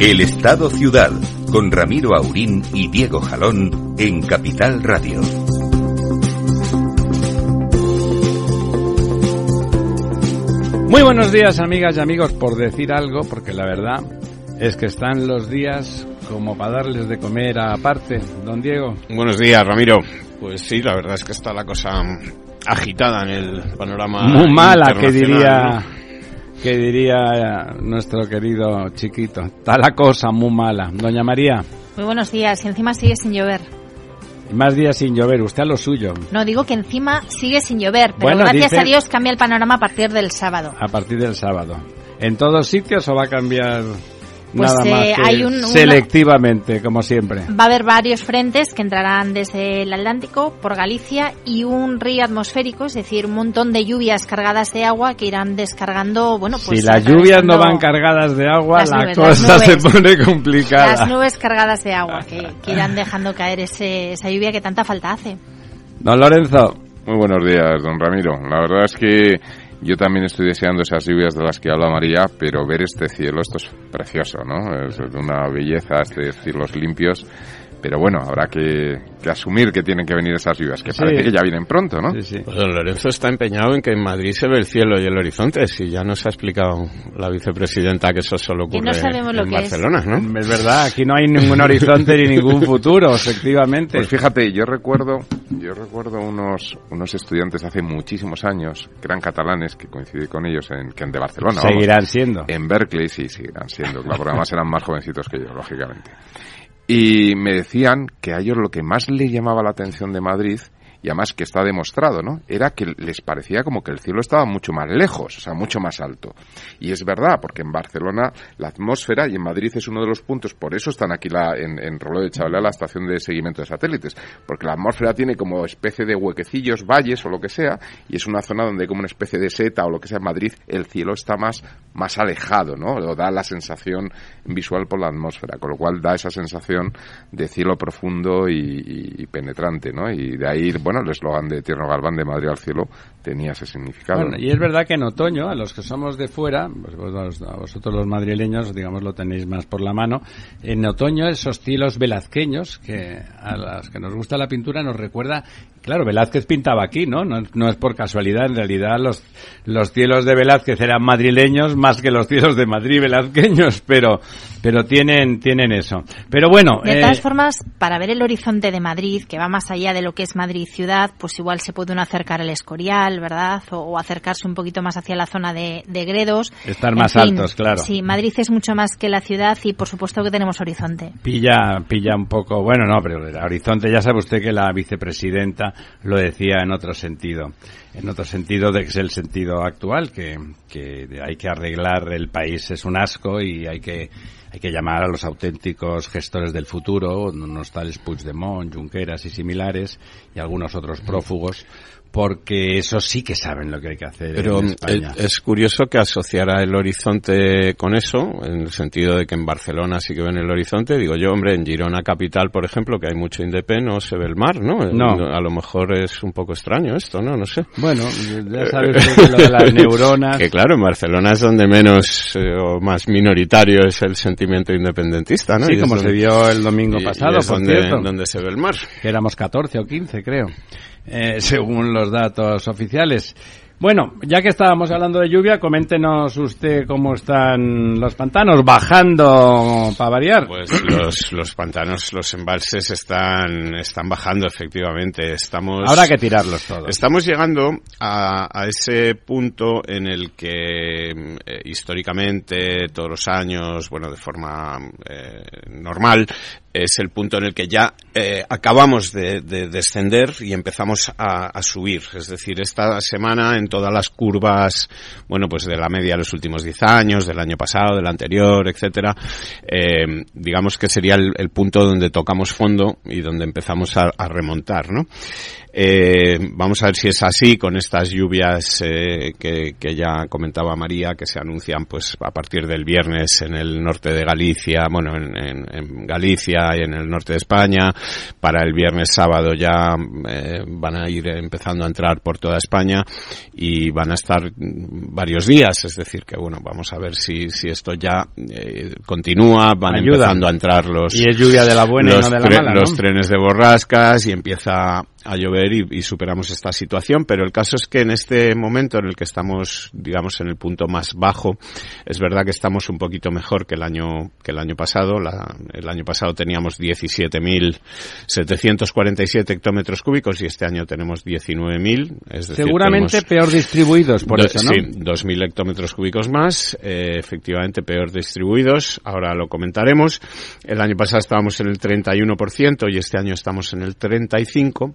[0.00, 1.10] El Estado Ciudad,
[1.52, 5.20] con Ramiro Aurín y Diego Jalón en Capital Radio.
[10.88, 14.02] Muy buenos días amigas y amigos, por decir algo, porque la verdad
[14.58, 18.20] es que están los días como para darles de comer aparte.
[18.42, 18.94] Don Diego.
[19.10, 19.98] Buenos días, Ramiro.
[20.40, 21.90] Pues sí, la verdad es que está la cosa
[22.66, 24.26] agitada en el panorama.
[24.28, 25.84] Muy mala, que diría
[26.62, 29.42] que diría nuestro querido chiquito.
[29.42, 30.90] Está la cosa muy mala.
[30.92, 31.64] Doña María.
[31.96, 32.64] Muy buenos días.
[32.64, 33.60] Y encima sigue sin llover.
[34.52, 36.12] Más días sin llover, usted a lo suyo.
[36.32, 39.78] No, digo que encima sigue sin llover, pero gracias a Dios cambia el panorama a
[39.78, 40.74] partir del sábado.
[40.80, 41.76] A partir del sábado.
[42.18, 43.84] ¿En todos sitios o va a cambiar
[44.54, 47.42] pues Nada más eh, hay un, selectivamente, como siempre.
[47.48, 52.24] Va a haber varios frentes que entrarán desde el Atlántico por Galicia y un río
[52.24, 56.80] atmosférico, es decir, un montón de lluvias cargadas de agua que irán descargando, bueno, pues...
[56.80, 60.96] Si las lluvias no van cargadas de agua, la cosa se pone complicada.
[60.96, 64.84] Las nubes cargadas de agua que, que irán dejando caer ese, esa lluvia que tanta
[64.84, 65.36] falta hace.
[66.00, 66.76] Don Lorenzo.
[67.06, 68.32] Muy buenos días, don Ramiro.
[68.48, 69.40] La verdad es que
[69.82, 73.40] yo también estoy deseando esas lluvias de las que habla María, pero ver este cielo,
[73.40, 74.86] esto es precioso, ¿no?
[74.86, 77.26] Es de una belleza, este cielos limpios.
[77.80, 81.42] Pero bueno, habrá que, asumir que tienen que venir esas lluvias, que parece que ya
[81.42, 82.12] vienen pronto, ¿no?
[82.12, 82.38] Sí, sí.
[82.44, 85.16] Pues don Lorenzo está empeñado en que en Madrid se ve el cielo y el
[85.16, 86.86] horizonte, si ya nos ha explicado
[87.16, 90.38] la vicepresidenta que eso solo ocurre en Barcelona, ¿no?
[90.38, 93.98] Es verdad, aquí no hay ningún horizonte ni ningún futuro, efectivamente.
[93.98, 95.18] Pues fíjate, yo recuerdo,
[95.50, 100.70] yo recuerdo unos, unos estudiantes hace muchísimos años, que eran catalanes, que coincidí con ellos
[100.70, 101.60] en, que de Barcelona.
[101.60, 102.44] Seguirán siendo.
[102.46, 106.10] En Berkeley, sí, seguirán siendo, claro, porque además eran más jovencitos que yo, lógicamente.
[106.92, 110.58] Y me decían que a ellos lo que más les llamaba la atención de Madrid
[111.02, 112.40] y además que está demostrado, ¿no?
[112.48, 115.80] Era que les parecía como que el cielo estaba mucho más lejos, o sea, mucho
[115.80, 116.34] más alto.
[116.78, 120.22] Y es verdad, porque en Barcelona la atmósfera y en Madrid es uno de los
[120.22, 123.62] puntos, por eso están aquí la, en, en Rolo de Chavalea la estación de seguimiento
[123.62, 124.16] de satélites,
[124.46, 128.26] porque la atmósfera tiene como especie de huequecillos, valles o lo que sea, y es
[128.26, 130.18] una zona donde hay como una especie de seta o lo que sea.
[130.18, 131.62] En Madrid el cielo está más,
[131.94, 132.94] más alejado, ¿no?
[132.94, 134.10] O da la sensación
[134.44, 136.92] visual por la atmósfera, con lo cual da esa sensación
[137.32, 140.10] de cielo profundo y, penetrante, ¿no?
[140.10, 142.88] Y de ahí, el eslogan de Tierno Galván de Madrid al cielo
[143.22, 144.22] tenía ese significado.
[144.22, 147.94] Bueno, y es verdad que en otoño, a los que somos de fuera, pues vosotros
[147.94, 150.22] los madrileños, digamos, lo tenéis más por la mano,
[150.62, 155.44] en otoño esos cielos velazqueños, que a las que nos gusta la pintura nos recuerda
[155.82, 157.24] Claro, Velázquez pintaba aquí, ¿no?
[157.24, 157.68] ¿no?
[157.68, 159.24] es por casualidad, en realidad los,
[159.64, 164.20] los cielos de Velázquez eran madrileños más que los cielos de Madrid velazqueños, pero,
[164.62, 166.04] pero tienen, tienen eso.
[166.28, 166.82] Pero bueno.
[166.84, 170.02] De todas eh, formas, para ver el horizonte de Madrid, que va más allá de
[170.02, 173.62] lo que es Madrid ciudad, pues igual se puede uno acercar al Escorial, ¿verdad?
[173.70, 176.52] O, acercarse un poquito más hacia la zona de, de Gredos.
[176.66, 177.78] Estar más altos, claro.
[177.78, 181.12] Sí, Madrid es mucho más que la ciudad y por supuesto que tenemos horizonte.
[181.22, 185.72] Pilla, pilla un poco, bueno, no, pero horizonte ya sabe usted que la vicepresidenta
[186.02, 187.52] lo decía en otro sentido.
[187.94, 190.36] En otro sentido de que es el sentido actual, que,
[190.68, 194.10] que hay que arreglar el país es un asco y hay que
[194.52, 199.98] hay que llamar a los auténticos gestores del futuro, unos tales Puigdemont, Junqueras y similares,
[200.34, 201.64] y algunos otros prófugos,
[202.10, 204.34] porque eso sí que saben lo que hay que hacer.
[204.34, 204.60] Pero
[205.16, 210.00] Es, curioso que asociara el horizonte con eso, en el sentido de que en Barcelona
[210.00, 210.98] sí que ven el horizonte.
[210.98, 214.26] Digo yo, hombre, en Girona capital, por ejemplo, que hay mucho independ, no se ve
[214.26, 214.78] el mar, ¿no?
[214.92, 215.24] No.
[215.26, 217.36] A lo mejor es un poco extraño esto, ¿no?
[217.36, 217.64] No sé.
[217.76, 218.02] Bueno,
[218.50, 220.36] ya sabes que lo de las neuronas.
[220.36, 225.58] Que claro, en Barcelona es donde menos eh, o más minoritario es el sentimiento independentista,
[225.58, 225.66] ¿no?
[225.66, 228.74] Sí, como se vio el domingo pasado, por donde, donde se ve el mar.
[229.00, 230.46] Que éramos 14 o 15, creo.
[231.10, 233.34] Eh, según los datos oficiales.
[233.80, 240.10] Bueno, ya que estábamos hablando de lluvia, coméntenos usted cómo están los pantanos, bajando para
[240.10, 240.46] variar.
[240.46, 245.32] Pues los, los pantanos, los embalses están, están bajando efectivamente.
[245.32, 246.90] Estamos, Habrá que tirarlos todos.
[246.90, 254.10] Estamos llegando a, a ese punto en el que eh, históricamente, todos los años, bueno,
[254.10, 254.78] de forma
[255.08, 256.26] eh, normal,
[256.72, 261.50] es el punto en el que ya eh, acabamos de, de, descender y empezamos a,
[261.62, 262.02] subir.
[262.14, 264.88] Es decir, esta semana en todas las curvas,
[265.28, 268.66] bueno, pues de la media de los últimos 10 años, del año pasado, del anterior,
[268.68, 269.14] etcétera,
[269.66, 275.06] eh, digamos que sería el, punto donde tocamos fondo y donde empezamos a, remontar, ¿no?
[275.72, 278.82] Eh, vamos a ver si es así con estas lluvias
[279.38, 284.12] que, ya comentaba María, que se anuncian pues a partir del viernes en el norte
[284.12, 287.92] de Galicia, bueno, en, en, en Galicia y en el norte de España.
[288.38, 289.94] Para el viernes sábado ya
[290.28, 293.02] eh, van a ir empezando a entrar por toda España
[293.54, 295.84] y van a estar varios días.
[295.84, 300.14] Es decir, que bueno, vamos a ver si, si esto ya eh, continúa, van Ayuda.
[300.14, 302.62] empezando a entrar los, y es lluvia de la buena los, y no de la
[302.62, 307.44] mala, los trenes de borrascas y empieza a llover y, y, superamos esta situación, pero
[307.44, 310.86] el caso es que en este momento en el que estamos, digamos, en el punto
[310.86, 311.58] más bajo,
[312.06, 315.20] es verdad que estamos un poquito mejor que el año que el año pasado.
[315.20, 322.16] La, el año pasado teníamos 17.747 hectómetros cúbicos y este año tenemos 19.000.
[322.30, 324.70] Es decir, Seguramente peor distribuidos, por do, eso, ¿no?
[324.70, 329.00] Sí, 2.000 hectómetros cúbicos más, eh, efectivamente peor distribuidos.
[329.04, 330.20] Ahora lo comentaremos.
[330.64, 334.94] El año pasado estábamos en el 31% y este año estamos en el 35%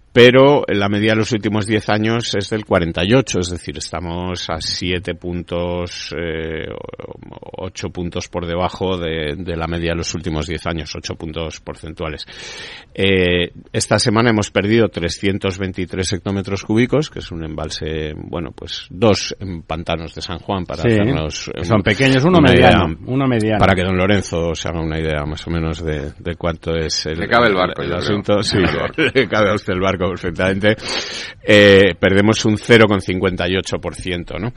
[0.13, 4.59] pero la media de los últimos 10 años es del 48, es decir, estamos a
[4.59, 6.67] 7 puntos, eh,
[7.57, 11.61] 8 puntos por debajo de, de, la media de los últimos 10 años, 8 puntos
[11.61, 12.25] porcentuales.
[12.93, 19.33] Eh, esta semana hemos perdido 323 hectómetros cúbicos, que es un embalse, bueno, pues dos
[19.39, 21.49] en pantanos de San Juan para sí, hacernos...
[21.61, 23.59] Son pequeños, uno mediano, idea, uno mediano.
[23.59, 27.05] Para que don Lorenzo se haga una idea más o menos de, de cuánto es
[27.05, 28.43] el, le cabe el barco, el, el asunto.
[28.43, 28.57] Sí,
[29.13, 30.75] le cabe a usted el barco perfectamente,
[31.43, 34.53] eh, perdemos un 0,58%, ¿no?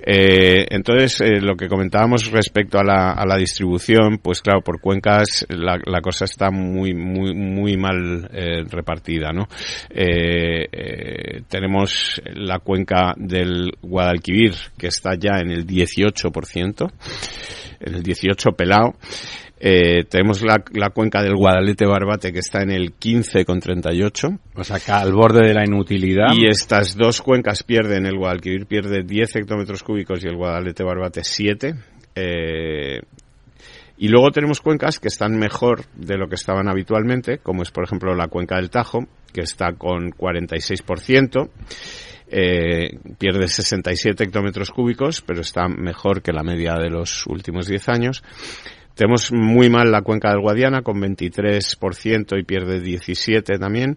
[0.00, 4.80] Eh, entonces, eh, lo que comentábamos respecto a la, a la, distribución, pues claro, por
[4.80, 8.28] cuencas la, cosa está muy, muy, muy mal
[8.70, 9.48] repartida, ¿no?
[11.48, 16.92] Tenemos la cuenca del Guadalquivir, que está ya en el 18%,
[17.80, 18.94] en el 18 pelado.
[19.60, 24.38] Eh, tenemos la, la, cuenca del Guadalete Barbate que está en el 15,38.
[24.54, 26.32] O sea, acá al borde de la inutilidad.
[26.34, 31.24] Y estas dos cuencas pierden, el Guadalquivir pierde 10 hectómetros cúbicos y el Guadalete Barbate
[31.24, 31.74] 7.
[32.14, 33.00] Eh,
[34.00, 37.82] y luego tenemos cuencas que están mejor de lo que estaban habitualmente, como es por
[37.82, 41.50] ejemplo la cuenca del Tajo, que está con 46%.
[42.30, 47.88] Eh, pierde 67 hectómetros cúbicos, pero está mejor que la media de los últimos 10
[47.88, 48.22] años.
[48.98, 53.96] Tenemos muy mal la cuenca del Guadiana con 23% y pierde 17 también.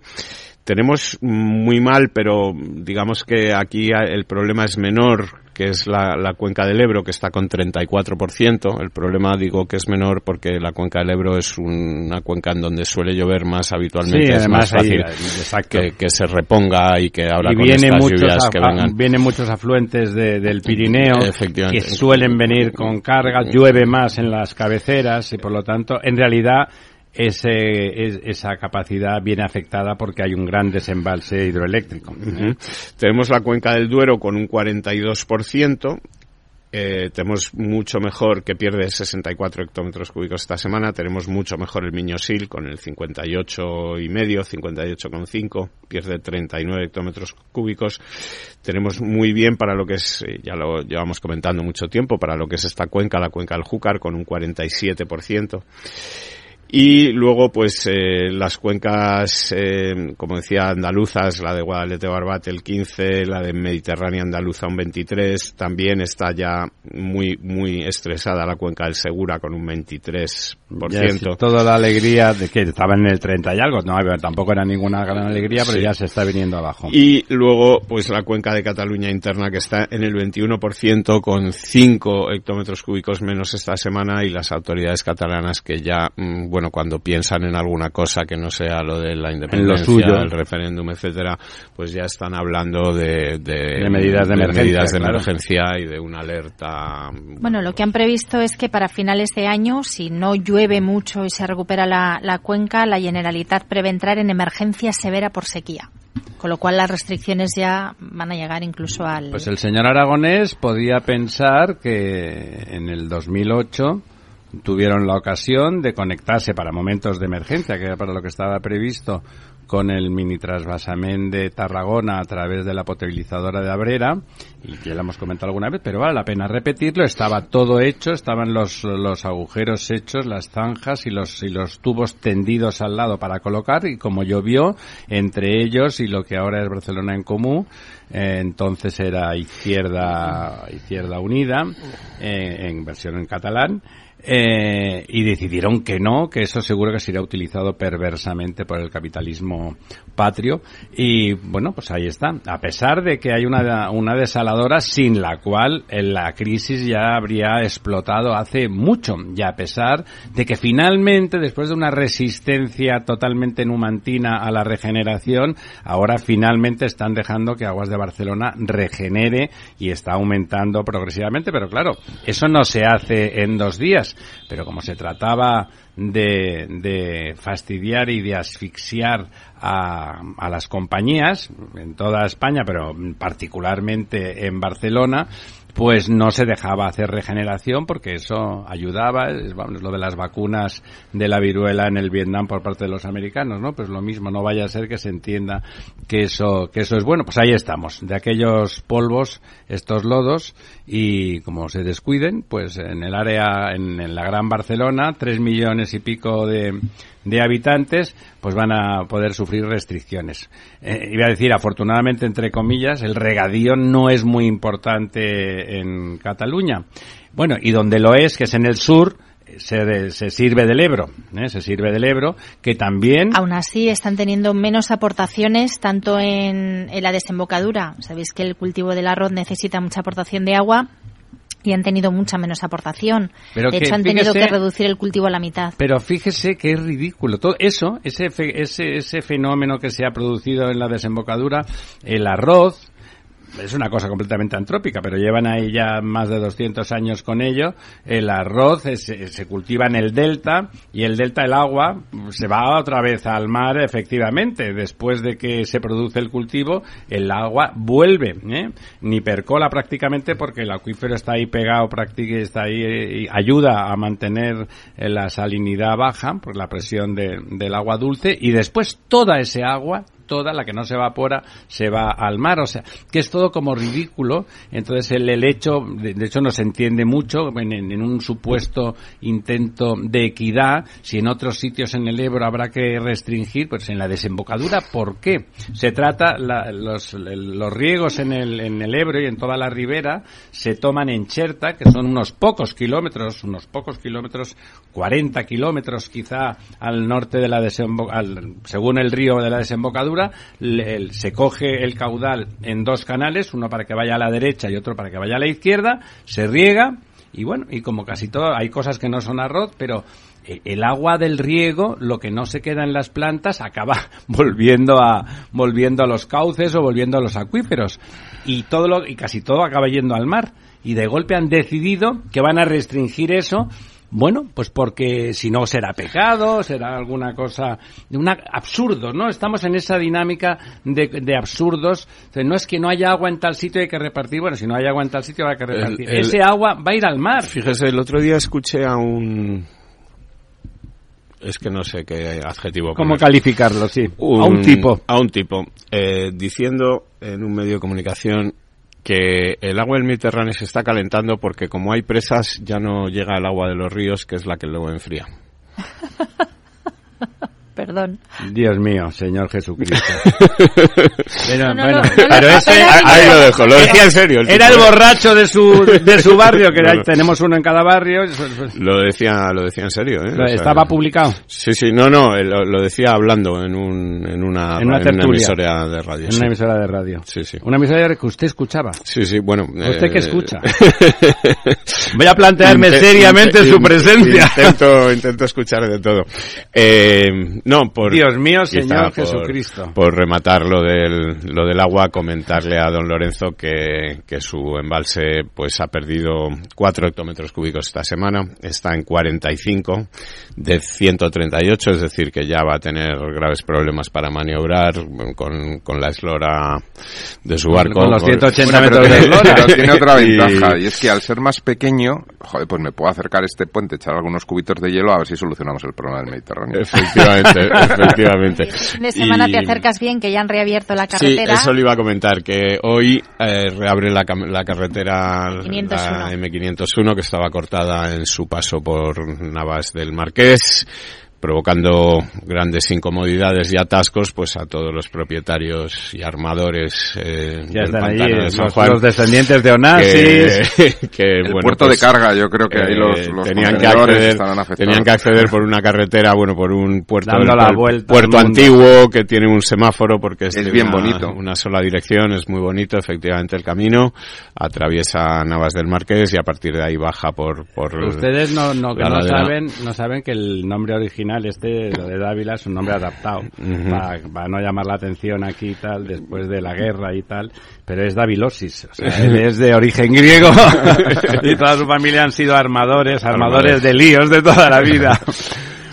[0.64, 6.34] Tenemos muy mal, pero digamos que aquí el problema es menor, que es la, la
[6.34, 8.82] cuenca del Ebro, que está con 34%.
[8.82, 12.62] El problema digo que es menor porque la cuenca del Ebro es una cuenca en
[12.62, 14.26] donde suele llover más habitualmente.
[14.26, 17.88] Sí, es más fácil ahí, que, que, se reponga y que ahora y con viene
[17.90, 18.98] estas lluvias que vengan.
[18.98, 21.20] Vienen muchos afluentes de, del Pirineo
[21.72, 26.18] que suelen venir con carga, llueve más en las cabeceras y por lo tanto, en
[26.18, 26.70] realidad,
[27.14, 32.16] ese, es, esa capacidad viene afectada porque hay un gran desembalse hidroeléctrico.
[32.98, 36.00] Tenemos la cuenca del Duero con un 42%.
[36.74, 40.94] Eh, tenemos mucho mejor que pierde 64 hectómetros cúbicos esta semana.
[40.94, 48.00] Tenemos mucho mejor el Miñosil con el 58 y medio, 58,5, pierde 39 hectómetros cúbicos.
[48.62, 52.38] Tenemos muy bien para lo que es, eh, ya lo llevamos comentando mucho tiempo, para
[52.38, 55.62] lo que es esta cuenca, la cuenca del Júcar con un 47%.
[56.74, 62.64] Y luego, pues, eh, las cuencas, eh, como decía, andaluzas, la de Guadalete Barbate el
[62.64, 68.86] 15, la de Mediterránea andaluza un 23, también está ya muy, muy estresada la cuenca
[68.86, 70.56] del Segura con un 23%.
[70.90, 74.54] Ya, sí, toda la alegría de que estaba en el 30 y algo, no, tampoco
[74.54, 75.84] era ninguna gran alegría, pero sí.
[75.84, 76.88] ya se está viniendo abajo.
[76.90, 82.32] Y luego, pues, la cuenca de Cataluña interna que está en el 21% con 5
[82.32, 87.44] hectómetros cúbicos menos esta semana y las autoridades catalanas que ya, bueno, bueno, cuando piensan
[87.44, 91.36] en alguna cosa que no sea lo de la independencia, el referéndum, etcétera,
[91.76, 95.14] pues ya están hablando de, de, de medidas de, de emergencia, medidas de claro.
[95.16, 97.10] emergencia y de una alerta.
[97.40, 101.26] Bueno, lo que han previsto es que para finales de año, si no llueve mucho
[101.26, 105.90] y se recupera la, la cuenca, la Generalitat prevé entrar en emergencia severa por sequía.
[106.38, 109.32] Con lo cual las restricciones ya van a llegar incluso al...
[109.32, 114.02] Pues el señor Aragonés podía pensar que en el 2008
[114.64, 118.60] tuvieron la ocasión de conectarse para momentos de emergencia, que era para lo que estaba
[118.60, 119.24] previsto,
[119.72, 124.20] con el mini trasvasamento de Tarragona a través de la potabilizadora de Abrera,
[124.66, 128.12] y ya lo hemos comentado alguna vez, pero vale la pena repetirlo, estaba todo hecho,
[128.12, 133.18] estaban los, los agujeros hechos, las zanjas y los, y los tubos tendidos al lado
[133.18, 134.76] para colocar, y como llovió,
[135.08, 137.66] entre ellos y lo que ahora es Barcelona en Común,
[138.10, 141.64] eh, entonces era Izquierda, Izquierda Unida,
[142.20, 143.82] eh, en versión en catalán,
[144.24, 149.76] eh, y decidieron que no, que eso seguro que sería utilizado perversamente por el capitalismo
[150.16, 150.62] patrio.
[150.96, 152.32] Y bueno, pues ahí está.
[152.48, 157.62] A pesar de que hay una, una desaladora sin la cual la crisis ya habría
[157.64, 159.16] explotado hace mucho.
[159.36, 165.56] Y a pesar de que finalmente, después de una resistencia totalmente numantina a la regeneración,
[165.84, 169.50] ahora finalmente están dejando que Aguas de Barcelona regenere
[169.80, 171.52] y está aumentando progresivamente.
[171.52, 171.92] Pero claro,
[172.26, 174.11] eso no se hace en dos días
[174.48, 179.28] pero como se trataba de, de fastidiar y de asfixiar
[179.60, 185.28] a, a, las compañías en toda España, pero particularmente en Barcelona,
[185.74, 190.84] pues no se dejaba hacer regeneración porque eso ayudaba, es, vamos, lo de las vacunas
[191.14, 193.74] de la viruela en el Vietnam por parte de los americanos, ¿no?
[193.74, 195.64] Pues lo mismo, no vaya a ser que se entienda
[196.08, 197.24] que eso, que eso es bueno.
[197.24, 200.56] Pues ahí estamos, de aquellos polvos, estos lodos,
[200.94, 205.94] y como se descuiden, pues en el área, en, en la Gran Barcelona, tres millones
[205.94, 206.78] y pico de,
[207.24, 210.50] de habitantes, pues van a poder sufrir restricciones.
[210.82, 216.84] Eh, iba a decir, afortunadamente, entre comillas, el regadío no es muy importante en Cataluña.
[217.32, 219.16] Bueno, y donde lo es, que es en el sur,
[219.58, 221.50] se, se, sirve del Ebro, ¿eh?
[221.50, 223.36] se sirve del Ebro, que también...
[223.36, 227.96] Aún así están teniendo menos aportaciones tanto en, en la desembocadura.
[228.00, 230.90] Sabéis que el cultivo del arroz necesita mucha aportación de agua
[231.64, 233.32] y han tenido mucha menos aportación.
[233.54, 235.74] Pero de que, hecho, han fíjese, tenido que reducir el cultivo a la mitad.
[235.78, 237.38] Pero fíjese que es ridículo.
[237.38, 241.66] Todo eso, ese, ese, ese fenómeno que se ha producido en la desembocadura,
[242.04, 242.91] el arroz,
[243.60, 247.74] es una cosa completamente antrópica, pero llevan ahí ya más de 200 años con ello.
[248.06, 252.80] El arroz es, se cultiva en el delta y el delta, el agua, se va
[252.80, 254.74] otra vez al mar, efectivamente.
[254.74, 258.70] Después de que se produce el cultivo, el agua vuelve, ¿eh?
[259.02, 263.96] ni percola prácticamente porque el acuífero está ahí pegado, prácticamente está ahí, y ayuda a
[263.96, 264.68] mantener
[264.98, 270.06] la salinidad baja por la presión de, del agua dulce y después toda ese agua
[270.32, 272.62] toda, la que no se evapora, se va al mar.
[272.62, 274.46] O sea, que es todo como ridículo.
[274.72, 280.28] Entonces el, el hecho, de, hecho no se entiende mucho en, un supuesto intento de
[280.28, 284.80] equidad, si en otros sitios en el Ebro habrá que restringir, pues en la desembocadura,
[284.90, 285.48] ¿por qué?
[285.74, 289.70] Se trata, la, los, los riegos en el, en el Ebro y en toda la
[289.70, 294.56] ribera se toman en Cherta, que son unos pocos kilómetros, unos pocos kilómetros,
[294.94, 300.21] 40 kilómetros quizá al norte de la desembocadura, según el río de la desembocadura,
[300.60, 304.76] se coge el caudal en dos canales, uno para que vaya a la derecha y
[304.76, 306.98] otro para que vaya a la izquierda, se riega
[307.34, 310.04] y bueno, y como casi todo, hay cosas que no son arroz, pero
[310.46, 313.96] el agua del riego, lo que no se queda en las plantas, acaba
[314.28, 318.00] volviendo a, volviendo a los cauces o volviendo a los acuíferos.
[318.46, 320.54] Y todo lo, y casi todo acaba yendo al mar.
[320.84, 323.68] Y de golpe han decidido que van a restringir eso
[324.12, 327.80] bueno, pues porque si no será pecado, será alguna cosa,
[328.12, 329.30] una absurdo, ¿no?
[329.30, 332.08] Estamos en esa dinámica de, de absurdos.
[332.36, 334.42] no es que no haya agua en tal sitio hay que repartir.
[334.42, 336.10] Bueno, si no hay agua en tal sitio hay que repartir.
[336.10, 337.44] El, el, Ese agua va a ir al mar.
[337.44, 339.66] Fíjese, el otro día escuché a un
[341.42, 342.94] es que no sé qué adjetivo.
[342.94, 343.20] ¿Cómo poner.
[343.20, 343.88] calificarlo?
[343.88, 344.04] Sí.
[344.18, 345.02] Un, a un tipo.
[345.08, 345.66] A un tipo.
[345.90, 348.54] Eh, diciendo en un medio de comunicación
[349.04, 353.38] que el agua del Mediterráneo se está calentando porque como hay presas ya no llega
[353.38, 355.28] el agua de los ríos, que es la que luego enfría.
[357.86, 358.20] Perdón.
[358.52, 359.96] Dios mío, Señor Jesucristo.
[361.48, 364.42] pero, no, bueno, no, pero ese, ahí lo dejo, lo decía en serio.
[364.42, 367.02] El era el borracho de su, de su barrio, que bueno.
[367.02, 368.22] tenemos uno en cada barrio.
[368.76, 370.54] Lo decía, lo decía en serio, ¿eh?
[370.54, 371.34] Estaba o sea, publicado.
[371.48, 375.16] Sí, sí, no, no, lo, lo, decía hablando en, un, en una, en una, en
[375.16, 376.26] una emisora de radio.
[376.26, 376.38] En sí.
[376.38, 377.22] una emisora de radio.
[377.26, 377.58] Sí, sí.
[377.64, 378.92] Una emisora que usted escuchaba.
[379.04, 379.66] Sí, sí, bueno.
[379.66, 380.60] ¿Usted eh, qué escucha?
[382.16, 384.44] Voy a plantearme seriamente su presencia.
[384.56, 386.22] Intento, intento escuchar de todo.
[386.72, 387.28] Eh,
[387.72, 389.92] No, por, Dios mío, Señor por- Jesucristo.
[389.94, 395.42] Por rematar lo del, lo del agua, comentarle a don Lorenzo que, que su embalse
[395.54, 400.08] pues ha perdido 4 hectómetros cúbicos esta semana, está en 45
[400.56, 404.94] de 138, es decir, que ya va a tener graves problemas para maniobrar
[405.36, 406.78] con, con la eslora
[407.44, 408.02] de su barco.
[408.02, 409.56] Con los Por- 180 Bueno, pero metros de tiene, eslora.
[409.56, 412.92] pero tiene otra Y- ventaja, y es que al ser más pequeño, joder, pues me
[412.92, 415.94] puedo acercar a este puente, echar algunos cubitos de hielo a ver si solucionamos el
[415.94, 416.82] problema del Mediterráneo.
[416.82, 417.51] Efectivamente,
[418.02, 418.68] efectivamente.
[419.00, 421.54] De semana Y- te acercas bien, que ya han reabierto la Sí, carretera.
[421.56, 426.18] eso le iba a comentar, que hoy eh, reabre la, la carretera 501.
[426.18, 430.88] la M501 que estaba cortada en su paso por Navas del Marqués
[431.42, 437.84] provocando grandes incomodidades y atascos pues a todos los propietarios y armadores eh, Ya del
[437.86, 440.74] están allí de San los, Juan los descendientes de Onassis.
[440.76, 443.48] que, que, El bueno, puerto pues, de carga, yo creo que ahí eh, los, los
[443.48, 444.38] tenían que acceder
[444.78, 449.10] tenían que acceder por una carretera bueno por un puerto del- la vuelta puerto antiguo
[449.10, 451.30] que tiene un semáforo porque es, Es bien una, bonito.
[451.36, 454.14] una sola dirección es muy bonito efectivamente el camino
[454.56, 458.96] atraviesa Navas del Marqués y a partir de ahí baja por por Ustedes no, no,
[458.96, 462.74] que no saben, no saben que el nombre original este, lo de Dávila, es un
[462.74, 463.42] nombre adaptado
[463.90, 467.52] para, no llamar la atención aquí y tal, después de la guerra y tal,
[467.86, 470.52] pero es Davilosis, o sea, él es de origen griego
[471.44, 473.84] y toda su familia han sido armadores, armadores Armadores.
[473.84, 475.20] de líos de toda la vida.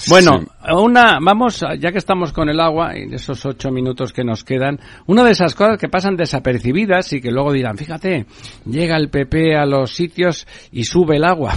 [0.08, 4.44] Bueno, una, vamos, ya que estamos con el agua, en esos ocho minutos que nos
[4.44, 8.26] quedan, una de esas cosas que pasan desapercibidas y que luego dirán, fíjate,
[8.64, 11.54] llega el PP a los sitios y sube el agua.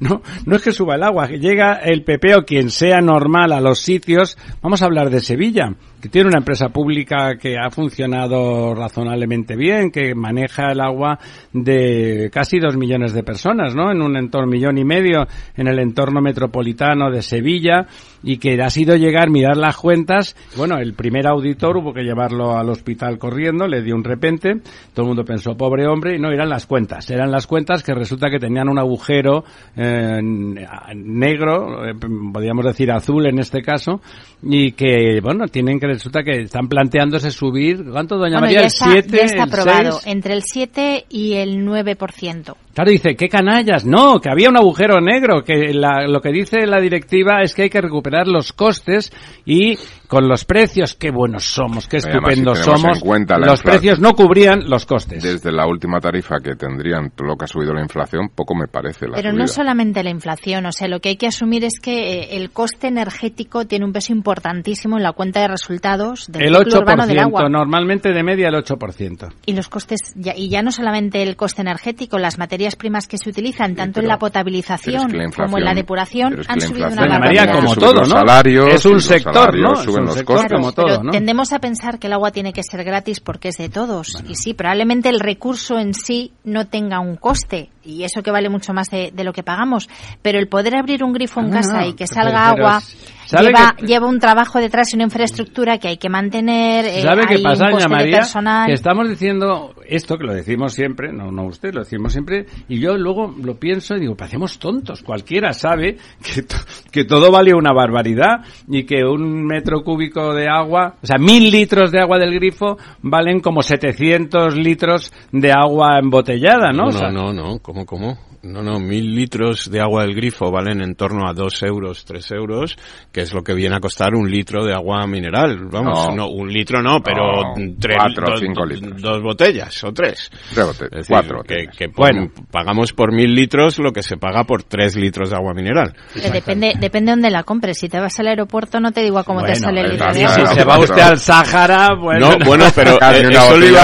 [0.00, 3.52] No, no es que suba el agua, que llega el PP o quien sea normal
[3.52, 7.70] a los sitios, vamos a hablar de Sevilla, que tiene una empresa pública que ha
[7.70, 11.18] funcionado razonablemente bien, que maneja el agua
[11.52, 13.90] de casi dos millones de personas, ¿no?
[13.90, 15.26] En un entorno millón y medio
[15.56, 17.86] en el entorno metropolitano de Sevilla
[18.26, 20.34] y que ha sido llegar, mirar las cuentas.
[20.56, 24.56] Bueno, el primer auditor hubo que llevarlo al hospital corriendo, le dio un repente,
[24.92, 27.08] todo el mundo pensó, pobre hombre, y no, eran las cuentas.
[27.08, 29.44] Eran las cuentas que resulta que tenían un agujero
[29.76, 31.94] eh, negro, eh,
[32.32, 34.00] podríamos decir azul en este caso,
[34.42, 38.58] y que, bueno, tienen que, resulta que están planteándose subir, ¿cuánto, doña Bueno, María?
[38.58, 39.16] ya ¿El está, 7?
[39.16, 40.06] ya está el aprobado, 6?
[40.08, 42.56] entre el 7 y el 9%.
[42.76, 43.86] Claro, dice, qué canallas.
[43.86, 47.62] No, que había un agujero negro, que la- lo que dice la directiva es que
[47.62, 49.10] hay que recuperar los costes
[49.46, 53.98] y con los precios, qué buenos somos, qué Además, si estupendos somos, cuenta los precios
[54.00, 55.22] no cubrían los costes.
[55.22, 59.06] Desde la última tarifa que tendrían, lo que ha subido la inflación, poco me parece
[59.08, 59.42] la Pero subida.
[59.42, 62.50] no solamente la inflación, o sea, lo que hay que asumir es que eh, el
[62.50, 67.06] coste energético tiene un peso importantísimo en la cuenta de resultados del el ciclo urbano
[67.06, 67.48] del 8%, agua.
[67.48, 69.28] normalmente de media el 8%.
[69.46, 73.18] Y los costes, ya- y ya no solamente el coste energético, las materias primas que
[73.18, 76.42] se utilizan tanto en pero- la potabilización es que la como en la depuración pero
[76.42, 77.54] es que han la subido una Doña María, barbaridad.
[77.64, 78.06] como todo, ¿no?
[78.06, 79.76] salarios, es un sector, ¿no?
[80.04, 81.10] Suben los como todo, pero ¿no?
[81.10, 84.22] tendemos a pensar que el agua tiene que ser gratis porque es de todos.
[84.28, 87.70] Y sí, probablemente el recurso en sí no tenga un coste.
[87.84, 89.88] Y eso que vale mucho más de, de lo que pagamos.
[90.22, 92.80] Pero el poder abrir un grifo en Ah, casa no, y que salga pero agua
[92.80, 93.15] ¿sabe
[93.46, 96.84] lleva, que- lleva un trabajo detrás y una infraestructura que hay que mantener.
[96.86, 98.18] eh, ¿Sabe qué pasa, de María?
[98.66, 102.78] Que estamos diciendo esto, que lo decimos siempre, no, no usted, lo decimos siempre, y
[102.80, 105.02] yo luego lo pienso y digo, parecemos tontos.
[105.02, 106.56] Cualquiera sabe que, to-
[106.90, 111.50] que todo vale una barbaridad y que un metro cúbico de agua, o sea, mil
[111.50, 116.84] litros de agua del grifo valen como 700 litros de agua embotellada, ¿no?
[116.84, 118.18] No, O sea, no, no, no, ¿cómo, cómo?
[118.46, 122.30] No, no, mil litros de agua del grifo valen en torno a dos euros, tres
[122.30, 122.76] euros,
[123.12, 125.66] que es lo que viene a costar un litro de agua mineral.
[125.70, 126.14] Vamos, No.
[126.16, 129.00] no, un litro no, pero No, tres, cuatro o dos- cinco litros.
[129.02, 130.30] dos botellas o tres.
[130.54, 131.76] Tres bote- Es decir, cuatro que, botellas.
[131.76, 132.30] que Bueno.
[132.50, 135.94] pagamos por mil litros lo que se paga por tres litros de agua mineral.
[136.14, 137.78] Pero depende, depende de dónde la compres.
[137.78, 140.12] Si te vas al aeropuerto, no te digo a cómo te Bueno, sale el litro
[140.14, 140.54] si agua.
[140.54, 142.30] se va usted al Sáhara, bueno...
[142.30, 143.80] No, bueno, pero eh, eso, botella iba, eso le iba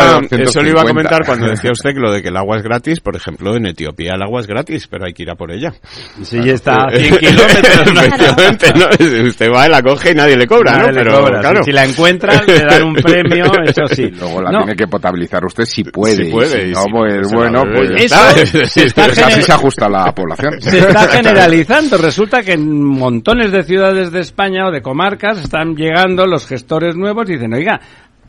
[0.80, 0.84] a 250.
[0.86, 3.00] comentar cuando decía usted que lo de que el agua es gratis.
[3.00, 4.51] Por ejemplo, en Etiopía el agua es gratis,
[4.90, 5.72] pero hay que ir a por ella.
[6.22, 7.94] Sí, está a 100 kilómetros.
[8.76, 9.28] ¿no?
[9.28, 10.92] Usted va, la coge y nadie le cobra, Nadie ¿no?
[10.92, 11.40] le Pero cobra.
[11.40, 11.62] claro.
[11.64, 14.08] Si la encuentra, le dan un premio, eso sí.
[14.10, 16.16] Luego la No, tiene que potabilizar usted si puede.
[16.16, 18.46] Si puede, si no, si pues bueno, pues Eso está.
[18.66, 20.60] se está Pues así se ajusta la población.
[20.60, 21.96] se está generalizando.
[21.98, 26.96] Resulta que en montones de ciudades de España o de comarcas están llegando los gestores
[26.96, 27.80] nuevos y dicen, oiga,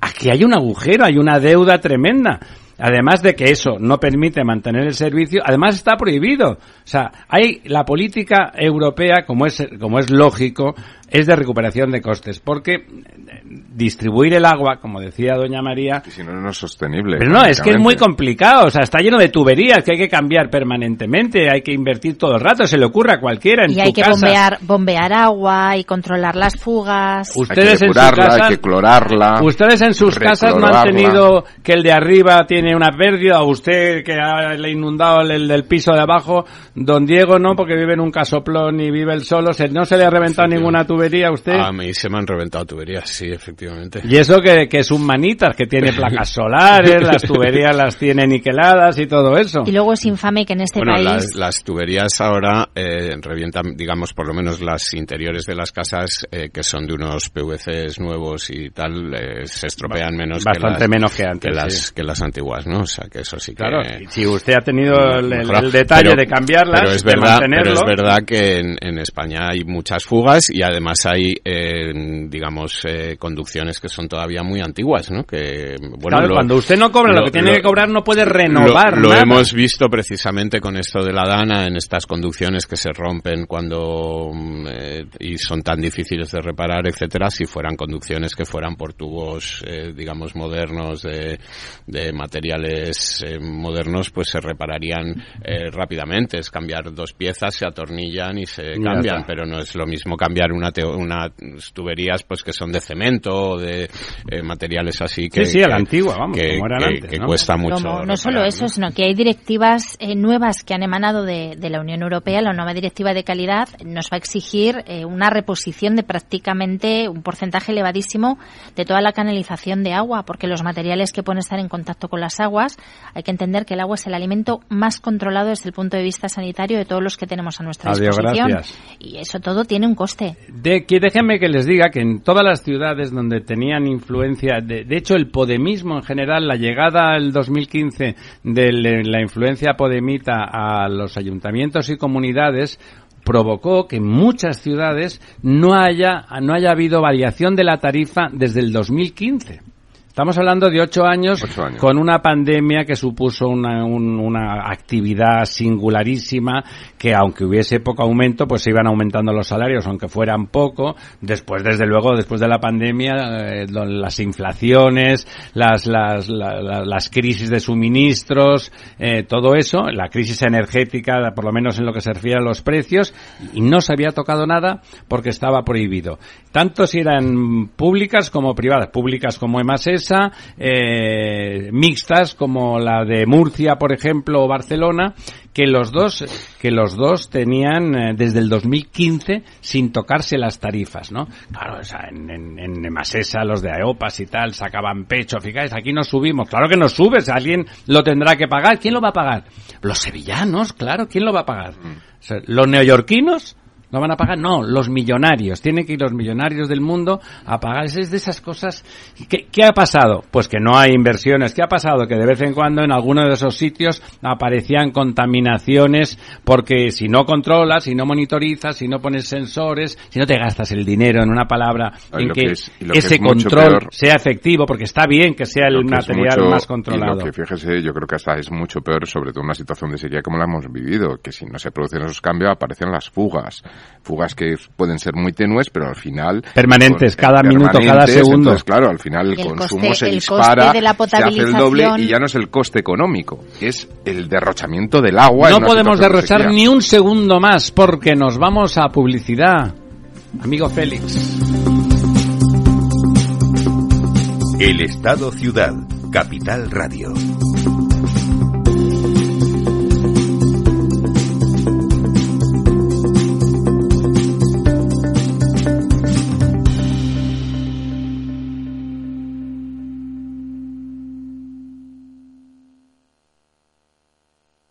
[0.01, 2.39] aquí hay un agujero, hay una deuda tremenda.
[2.77, 6.53] Además de que eso no permite mantener el servicio, además está prohibido.
[6.53, 10.75] O sea, hay la política europea, como es, como es lógico,
[11.09, 12.85] es de recuperación de costes, porque
[13.73, 16.03] distribuir el agua, como decía doña María...
[16.05, 17.17] Y si no, no es sostenible.
[17.17, 19.97] Pero no, es que es muy complicado, o sea, está lleno de tuberías que hay
[19.97, 23.71] que cambiar permanentemente, hay que invertir todo el rato, se le ocurre a cualquiera en
[23.71, 27.31] y hay que bombear, bombear agua y controlar las fugas.
[27.35, 29.41] Ustedes hay que en su casa, hay que clorarla.
[29.41, 33.49] Ustedes en sus casas no han tenido que el de arriba tiene una pérdida, o
[33.49, 37.75] usted que ha, le ha inundado el, del piso de abajo, don Diego no, porque
[37.75, 40.85] vive en un casoplón y vive el solo, se, no se le ha reventado ninguna
[40.85, 41.53] tubería a usted.
[41.53, 43.62] A mí se me han reventado tuberías, sí, efectivamente.
[44.03, 48.27] Y eso que, que es un manitas, que tiene placas solares, las tuberías las tiene
[48.27, 49.63] niqueladas y todo eso.
[49.65, 51.05] Y luego es infame que en este bueno, país...
[51.05, 56.27] Las, las tuberías ahora eh, revientan, digamos, por lo menos las interiores de las casas,
[56.31, 60.81] eh, que son de unos PVCs nuevos y tal, eh, se estropean menos Bastante que
[60.81, 62.81] las, menos que antes, que las, que las antiguas, ¿no?
[62.81, 64.05] O sea, que eso sí claro, que...
[64.09, 67.63] si usted ha tenido el, el detalle pero, de cambiarlas, pero es de verdad, mantenerlo...
[67.63, 71.91] Pero es verdad que en, en España hay muchas fugas y además hay, eh,
[72.27, 73.17] digamos, eh,
[73.79, 75.23] que son todavía muy antiguas, ¿no?
[75.23, 77.89] Que, bueno, claro, lo, cuando usted no cobra lo, lo que tiene lo, que cobrar
[77.89, 79.21] no puede renovar Lo, nada.
[79.21, 84.31] hemos visto precisamente con esto de la Dana en estas conducciones que se rompen cuando
[84.69, 89.63] eh, y son tan difíciles de reparar, etcétera, si fueran conducciones que fueran por tubos,
[89.67, 91.39] eh, digamos, modernos de,
[91.85, 95.11] de materiales eh, modernos, pues se repararían
[95.43, 96.39] eh, rápidamente.
[96.39, 100.51] Es cambiar dos piezas, se atornillan y se cambian, pero no es lo mismo cambiar
[100.51, 101.31] una unas
[101.73, 103.89] tuberías pues que son de cemento o de
[104.29, 106.85] eh, materiales así que Sí, sí, a la que- antigua, vamos, que, como eran que-
[106.85, 107.25] antes, que ¿no?
[107.27, 107.75] cuesta mucho.
[107.75, 108.69] Como- no solo eso, ¿no?
[108.69, 112.41] sino que hay directivas eh, nuevas que han emanado de, de la Unión Europea.
[112.41, 117.21] La nueva directiva de calidad nos va a exigir eh, una reposición de prácticamente un
[117.21, 118.37] porcentaje elevadísimo
[118.75, 122.19] de toda la canalización de agua, porque los materiales que pueden estar en contacto con
[122.19, 122.77] las aguas,
[123.13, 126.03] hay que entender que el agua es el alimento más controlado desde el punto de
[126.03, 128.49] vista sanitario de todos los que tenemos a nuestra Adiós, disposición.
[128.49, 128.79] gracias.
[128.99, 130.35] Y eso todo tiene un coste.
[130.49, 134.83] De, que déjenme que les diga que en todas las ciudades donde tenían influencia, de,
[134.83, 140.87] de hecho el podemismo en general, la llegada al 2015 de la influencia podemita a
[140.89, 142.79] los ayuntamientos y comunidades
[143.23, 148.59] provocó que en muchas ciudades no haya, no haya habido variación de la tarifa desde
[148.59, 149.72] el 2015.
[150.13, 151.79] Estamos hablando de ocho años, Ocho años.
[151.79, 156.63] con una pandemia que supuso una, un- una actividad singularísima
[156.99, 160.95] que aunque hubiese poco aumento, pues se iban aumentando los salarios, aunque fueran poco.
[161.19, 163.13] Después, desde luego, después de la pandemia,
[163.63, 170.09] eh, las inflaciones, las, las, la- la- las crisis de suministros, eh, todo eso, la
[170.09, 173.15] crisis energética, por lo menos en lo que se refiere a los precios,
[173.55, 176.19] y no se había tocado nada porque estaba prohibido.
[176.51, 179.59] Tanto si eran públicas como privadas, públicas como
[180.57, 185.13] Eh, mixtas como la de Murcia, por ejemplo, o Barcelona,
[185.53, 186.25] que los dos
[186.59, 191.27] que los dos tenían eh, desde el 2015 sin tocarse las tarifas, ¿no?
[191.51, 195.73] Claro, o sea, en, en, en Emasesa los de AEOPAS y tal sacaban pecho, fijáis,
[195.73, 199.09] aquí nos subimos, claro que nos subes, alguien lo tendrá que pagar, ¿quién lo va
[199.09, 199.45] a pagar?
[199.81, 201.73] Los sevillanos, claro, ¿quién lo va a pagar?
[201.73, 203.57] O sea, los neoyorquinos
[203.93, 204.37] ¿No van a pagar?
[204.39, 205.61] No, los millonarios.
[205.61, 207.85] Tienen que ir los millonarios del mundo a pagar.
[207.85, 208.83] Es de esas cosas.
[209.29, 210.23] ¿Qué, ¿Qué ha pasado?
[210.31, 211.53] Pues que no hay inversiones.
[211.53, 212.07] ¿Qué ha pasado?
[212.07, 217.25] Que de vez en cuando en alguno de esos sitios aparecían contaminaciones porque si no
[217.25, 221.29] controlas, si no monitorizas, si no pones sensores, si no te gastas el dinero en
[221.29, 223.87] una palabra Y en lo que, que es- y lo que ese es control peor-
[223.91, 227.15] sea efectivo, porque está bien que sea el Lo que material mucho- más Y controlado.
[227.19, 229.91] lo que, fíjese, yo creo que hasta es mucho peor, sobre todo en una situación
[229.91, 233.09] de sequía como la hemos vivido, que si no se producen esos cambios aparecen las
[233.09, 233.63] fugas.
[234.03, 236.43] Fugas que pueden ser muy tenues, pero al final...
[236.53, 238.35] Permanentes, con- cada minuto, cada permanentes, segundo.
[238.49, 241.39] Entonces, claro, al final el, consumo coste- se el dispara, coste de la se hace
[241.39, 245.51] el doble y ya no es el coste económico, es el derrochamiento del agua.
[245.51, 249.73] No podemos derrochar ni un segundo más porque nos vamos a publicidad.
[250.41, 251.39] Amigo Félix.
[254.59, 255.73] El Estado Ciudad,
[256.11, 257.13] Capital Radio.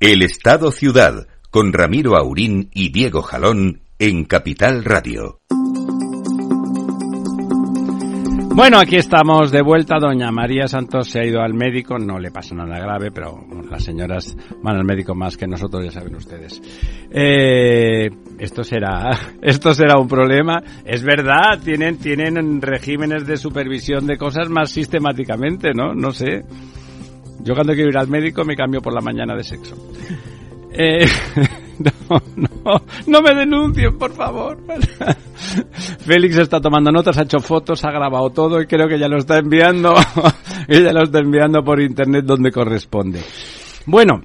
[0.00, 5.40] El Estado Ciudad, con Ramiro Aurín y Diego Jalón en Capital Radio.
[8.54, 9.96] Bueno, aquí estamos de vuelta.
[10.00, 11.98] Doña María Santos se ha ido al médico.
[11.98, 15.90] No le pasa nada grave, pero las señoras van al médico más que nosotros, ya
[15.90, 16.62] saben ustedes.
[17.10, 18.08] Eh,
[18.38, 20.62] esto será, esto será un problema.
[20.84, 25.92] Es verdad, tienen, tienen regímenes de supervisión de cosas más sistemáticamente, ¿no?
[25.92, 26.44] No sé.
[27.40, 29.76] Yo cuando quiero ir al médico me cambio por la mañana de sexo.
[30.80, 31.06] Eh,
[32.08, 34.58] no, no, no me denuncien, por favor.
[36.00, 39.16] Félix está tomando notas, ha hecho fotos, ha grabado todo y creo que ya lo
[39.16, 39.94] está enviando,
[40.68, 43.22] ya lo está enviando por internet donde corresponde.
[43.86, 44.22] Bueno,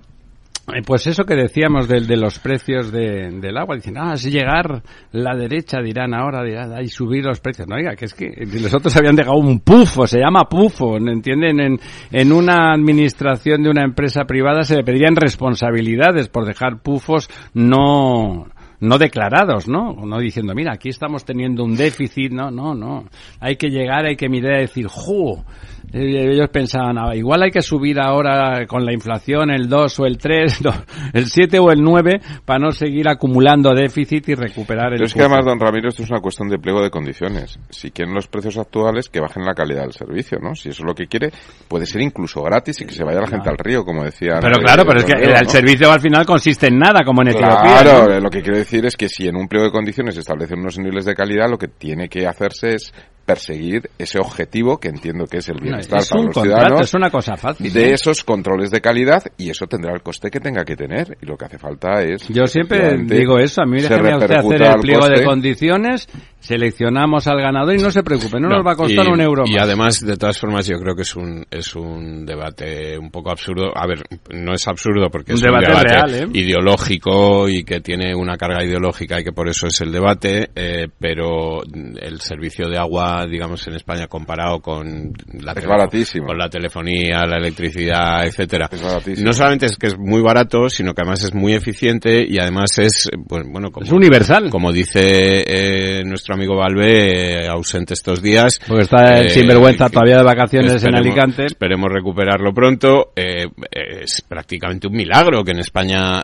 [0.86, 4.82] Pues eso que decíamos del de los precios de, del agua, dicen, ah, si llegar
[5.12, 7.68] la derecha dirán ahora, dirán, y subir los precios.
[7.68, 8.30] No, oiga, que es que
[8.62, 11.60] los otros habían dejado un pufo, se llama pufo, ¿entienden?
[11.60, 11.80] En,
[12.12, 18.48] en una administración de una empresa privada se le pedirían responsabilidades por dejar pufos no,
[18.80, 19.94] no declarados, ¿no?
[20.06, 23.06] No diciendo, mira, aquí estamos teniendo un déficit, no, no, no.
[23.40, 25.44] Hay que llegar, hay que mirar y decir, ¡ju!
[25.92, 30.06] Eh, Ellos pensaban, ah, igual hay que subir ahora con la inflación el 2 o
[30.06, 30.72] el 3, no,
[31.14, 35.14] el 7 o el 9 para no seguir acumulando déficit y recuperar el Pero es
[35.14, 37.60] que además, don Ramiro, esto es una cuestión de pliego de condiciones.
[37.70, 40.56] Si quieren los precios actuales, que bajen la calidad del servicio, ¿no?
[40.56, 41.32] Si eso es lo que quiere,
[41.68, 44.40] puede ser incluso gratis y que se vaya la gente al río, como decía.
[44.42, 45.50] Pero claro, pero es que el ¿no?
[45.50, 47.62] servicio al final consiste en nada, como en Etiopía.
[47.62, 48.20] Claro, ¿no?
[48.20, 50.78] lo que quiero decir es que si en un pliego de condiciones se establecen unos
[50.80, 52.94] niveles de calidad, lo que tiene que hacerse es
[53.26, 56.88] perseguir ese objetivo que entiendo que es el bienestar es para un los contrato, ciudadanos
[56.90, 57.72] es una cosa fácil.
[57.72, 57.94] de ¿eh?
[57.94, 61.38] esos controles de calidad y eso tendrá el coste que tenga que tener y lo
[61.38, 64.80] que hace falta es Yo siempre digo eso, a mí déjeme a usted hacer el
[64.82, 66.08] pliego de condiciones,
[66.40, 69.44] seleccionamos al ganador y no se preocupe, no, nos va a costar y- un euro
[69.46, 69.62] Y más.
[69.64, 73.72] además, de todas formas, yo creo que es un, es un debate un poco absurdo.
[73.76, 76.28] A ver, no es absurdo porque Un es debate un debate real, ¿eh?
[76.34, 80.88] ideológico y que tiene una carga ideológica y que por eso es el debate, eh,
[81.00, 86.28] pero el servicio de agua, digamos, en España comparado con la, Es tele- baratísimo.
[86.28, 88.68] con la telefonía, la electricidad, etcétera.
[88.72, 89.26] Es baratísimo.
[89.28, 92.78] No solamente es que es muy barato, sino que además es muy eficiente y además
[92.80, 94.50] es, pues, bueno, como, Es universal.
[94.50, 98.60] como dice eh, nuestro amigo Valve, eh, ausente estos días.
[98.68, 101.46] Porque está el Eh, sinvergüenza todavía de vacaciones en Alicante.
[101.46, 103.12] Esperemos recuperarlo pronto.
[103.16, 106.22] Eh, es prácticamente un milagro que en España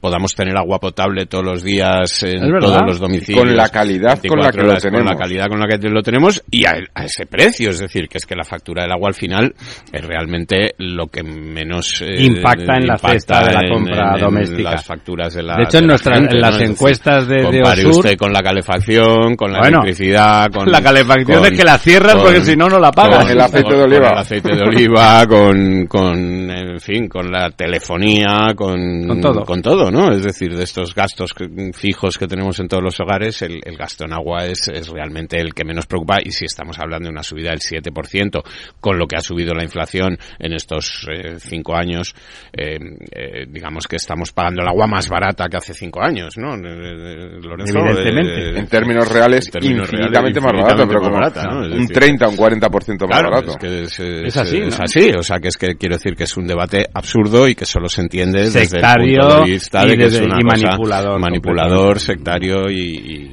[0.00, 3.44] podamos tener agua potable todos los días en todos los domicilios.
[3.44, 5.12] Con la calidad con la 24 que lo horas, Con tenemos.
[5.12, 7.70] la calidad con la que lo tenemos y a, a ese precio.
[7.70, 9.54] Es decir, que es que la factura del agua al final
[9.92, 14.08] es realmente lo que menos eh, Impacta en la impacta cesta de la en- compra
[14.10, 14.70] en- en doméstica.
[14.72, 16.64] las facturas de la De hecho, en la nuestras- gente, en las ¿no?
[16.66, 20.80] Encuestas de- de compare Osur- usted con la calefacción, con la Bueno, electricidad, con la
[20.82, 23.24] calefacción con- es que la cierras con- porque si no, no la pagas.
[23.24, 24.04] con El aceite de oliva.
[24.08, 29.44] con el aceite de oliva, con, con, en fin, con la telefonía, con, Con todo.
[29.44, 30.12] con todo, ¿no?
[30.12, 31.34] Es decir, de estos gastos
[31.74, 35.38] fijos que tenemos en todos los hogares, el, el gasto en agua es, es realmente
[35.40, 38.42] el que menos preocupa y si estamos hablando de una subida del 7%,
[38.80, 42.14] con lo que ha subido la inflación en estos eh, cinco años,
[42.52, 42.78] eh,
[43.12, 46.56] eh, digamos que estamos pagando el agua más barata que hace cinco años, ¿no?
[46.56, 48.50] Lorenzo, Evidentemente.
[48.50, 51.70] eh, en términos reales en términos infinitamente reales, más barato, pero más como barata, un
[51.70, 52.60] decir, 30 un 40%
[53.08, 53.50] más Claro, barato.
[53.50, 56.24] es que es, Es así, es así, o sea que es que quiero decir que
[56.24, 59.84] es un debate absurdo y que solo se entiende desde el Sectario punto de vista
[59.84, 62.78] y de que desde- es una y manipulador, manipulador, sectario y,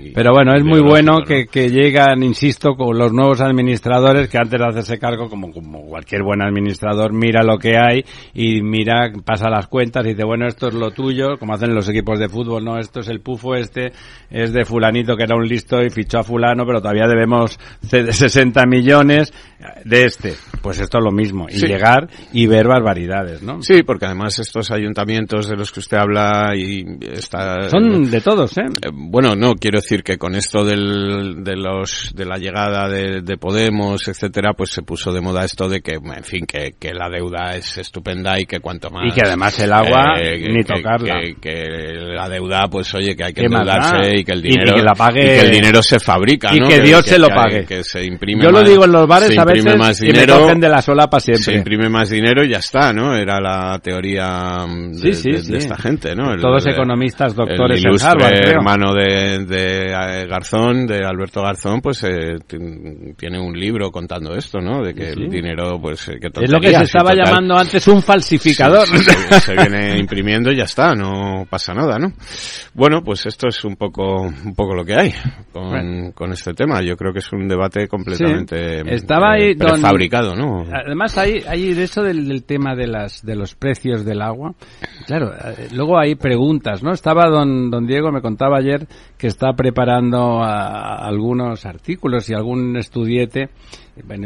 [0.08, 1.24] y- Pero bueno, es muy bueno ¿no?
[1.26, 5.86] que, que llega insisto, con los nuevos administradores que antes de hacerse cargo, como, como
[5.86, 10.48] cualquier buen administrador, mira lo que hay y mira, pasa las cuentas y dice, bueno,
[10.48, 13.56] esto es lo tuyo, como hacen los equipos de fútbol, no, esto es el pufo
[13.56, 13.92] este,
[14.30, 18.66] es de fulanito que era un listo y fichó a fulano, pero todavía debemos 60
[18.66, 19.34] millones
[19.84, 20.34] de este.
[20.62, 23.62] Pues esto es lo mismo, y llegar y ver barbaridades, ¿no?
[23.62, 27.70] Sí, porque además estos ayuntamientos de los que usted habla y está...
[27.70, 28.64] Son de todos, ¿eh?
[28.82, 28.90] ¿eh?
[28.94, 33.38] Bueno, no, quiero decir que con esto del, de los, de la llegada de, de
[33.38, 37.10] Podemos, etcétera, pues se puso de moda esto de que, en fin, que, que la
[37.10, 39.06] deuda es estupenda y que cuanto más...
[39.08, 41.20] Y que además el agua, eh, ni que, tocarla.
[41.22, 44.16] Que, que la deuda, pues oye, que hay que ¿Qué más endeudarse da?
[44.20, 44.76] y que el Y dinero...
[44.76, 46.68] que la pague- y que el dinero se fabrica, y ¿no?
[46.68, 47.66] que Dios se lo pague.
[47.66, 50.06] Que se imprime Yo lo más- digo en los bares se a veces más y
[50.08, 51.56] me dinero, cogen de la solapa se siempre.
[51.58, 53.16] imprime más dinero y ya está, ¿no?
[53.16, 55.52] Era la teoría mm, de, Sí, sí, de- sí.
[55.52, 56.34] de esta gente, ¿no?
[56.34, 58.52] El- Todos economistas, doctores el en ilustre Harvard, creo.
[58.52, 64.36] hermano de, de eh, Garzón, de Alberto Garzón, pues eh, t- tiene un libro contando
[64.36, 64.84] esto, ¿no?
[64.84, 67.88] De que el dinero, pues, eh, que Es lo que se estaba total, llamando antes
[67.88, 68.88] un falsificador.
[68.88, 72.12] sí, se, se viene imprimiendo y ya está, no pasa nada, ¿no?
[72.74, 75.14] Bueno, pues esto es un poco, un poco lo que hay
[75.52, 76.12] con, Bueno.
[76.14, 76.82] con este tema.
[76.82, 78.82] Yo creo que es un debate completamente.
[78.94, 80.66] Estaba ahí eh, don- prefabricado, ¿no?
[80.74, 84.54] Además hay, hay de eso del, del tema de las de los precios del agua.
[85.08, 86.92] Claro, eh, luego hay preguntas, ¿no?
[86.92, 91.85] Estaba don don Diego me contaba ayer que está preparando a- algunos artículos
[92.30, 93.50] y algún estudiete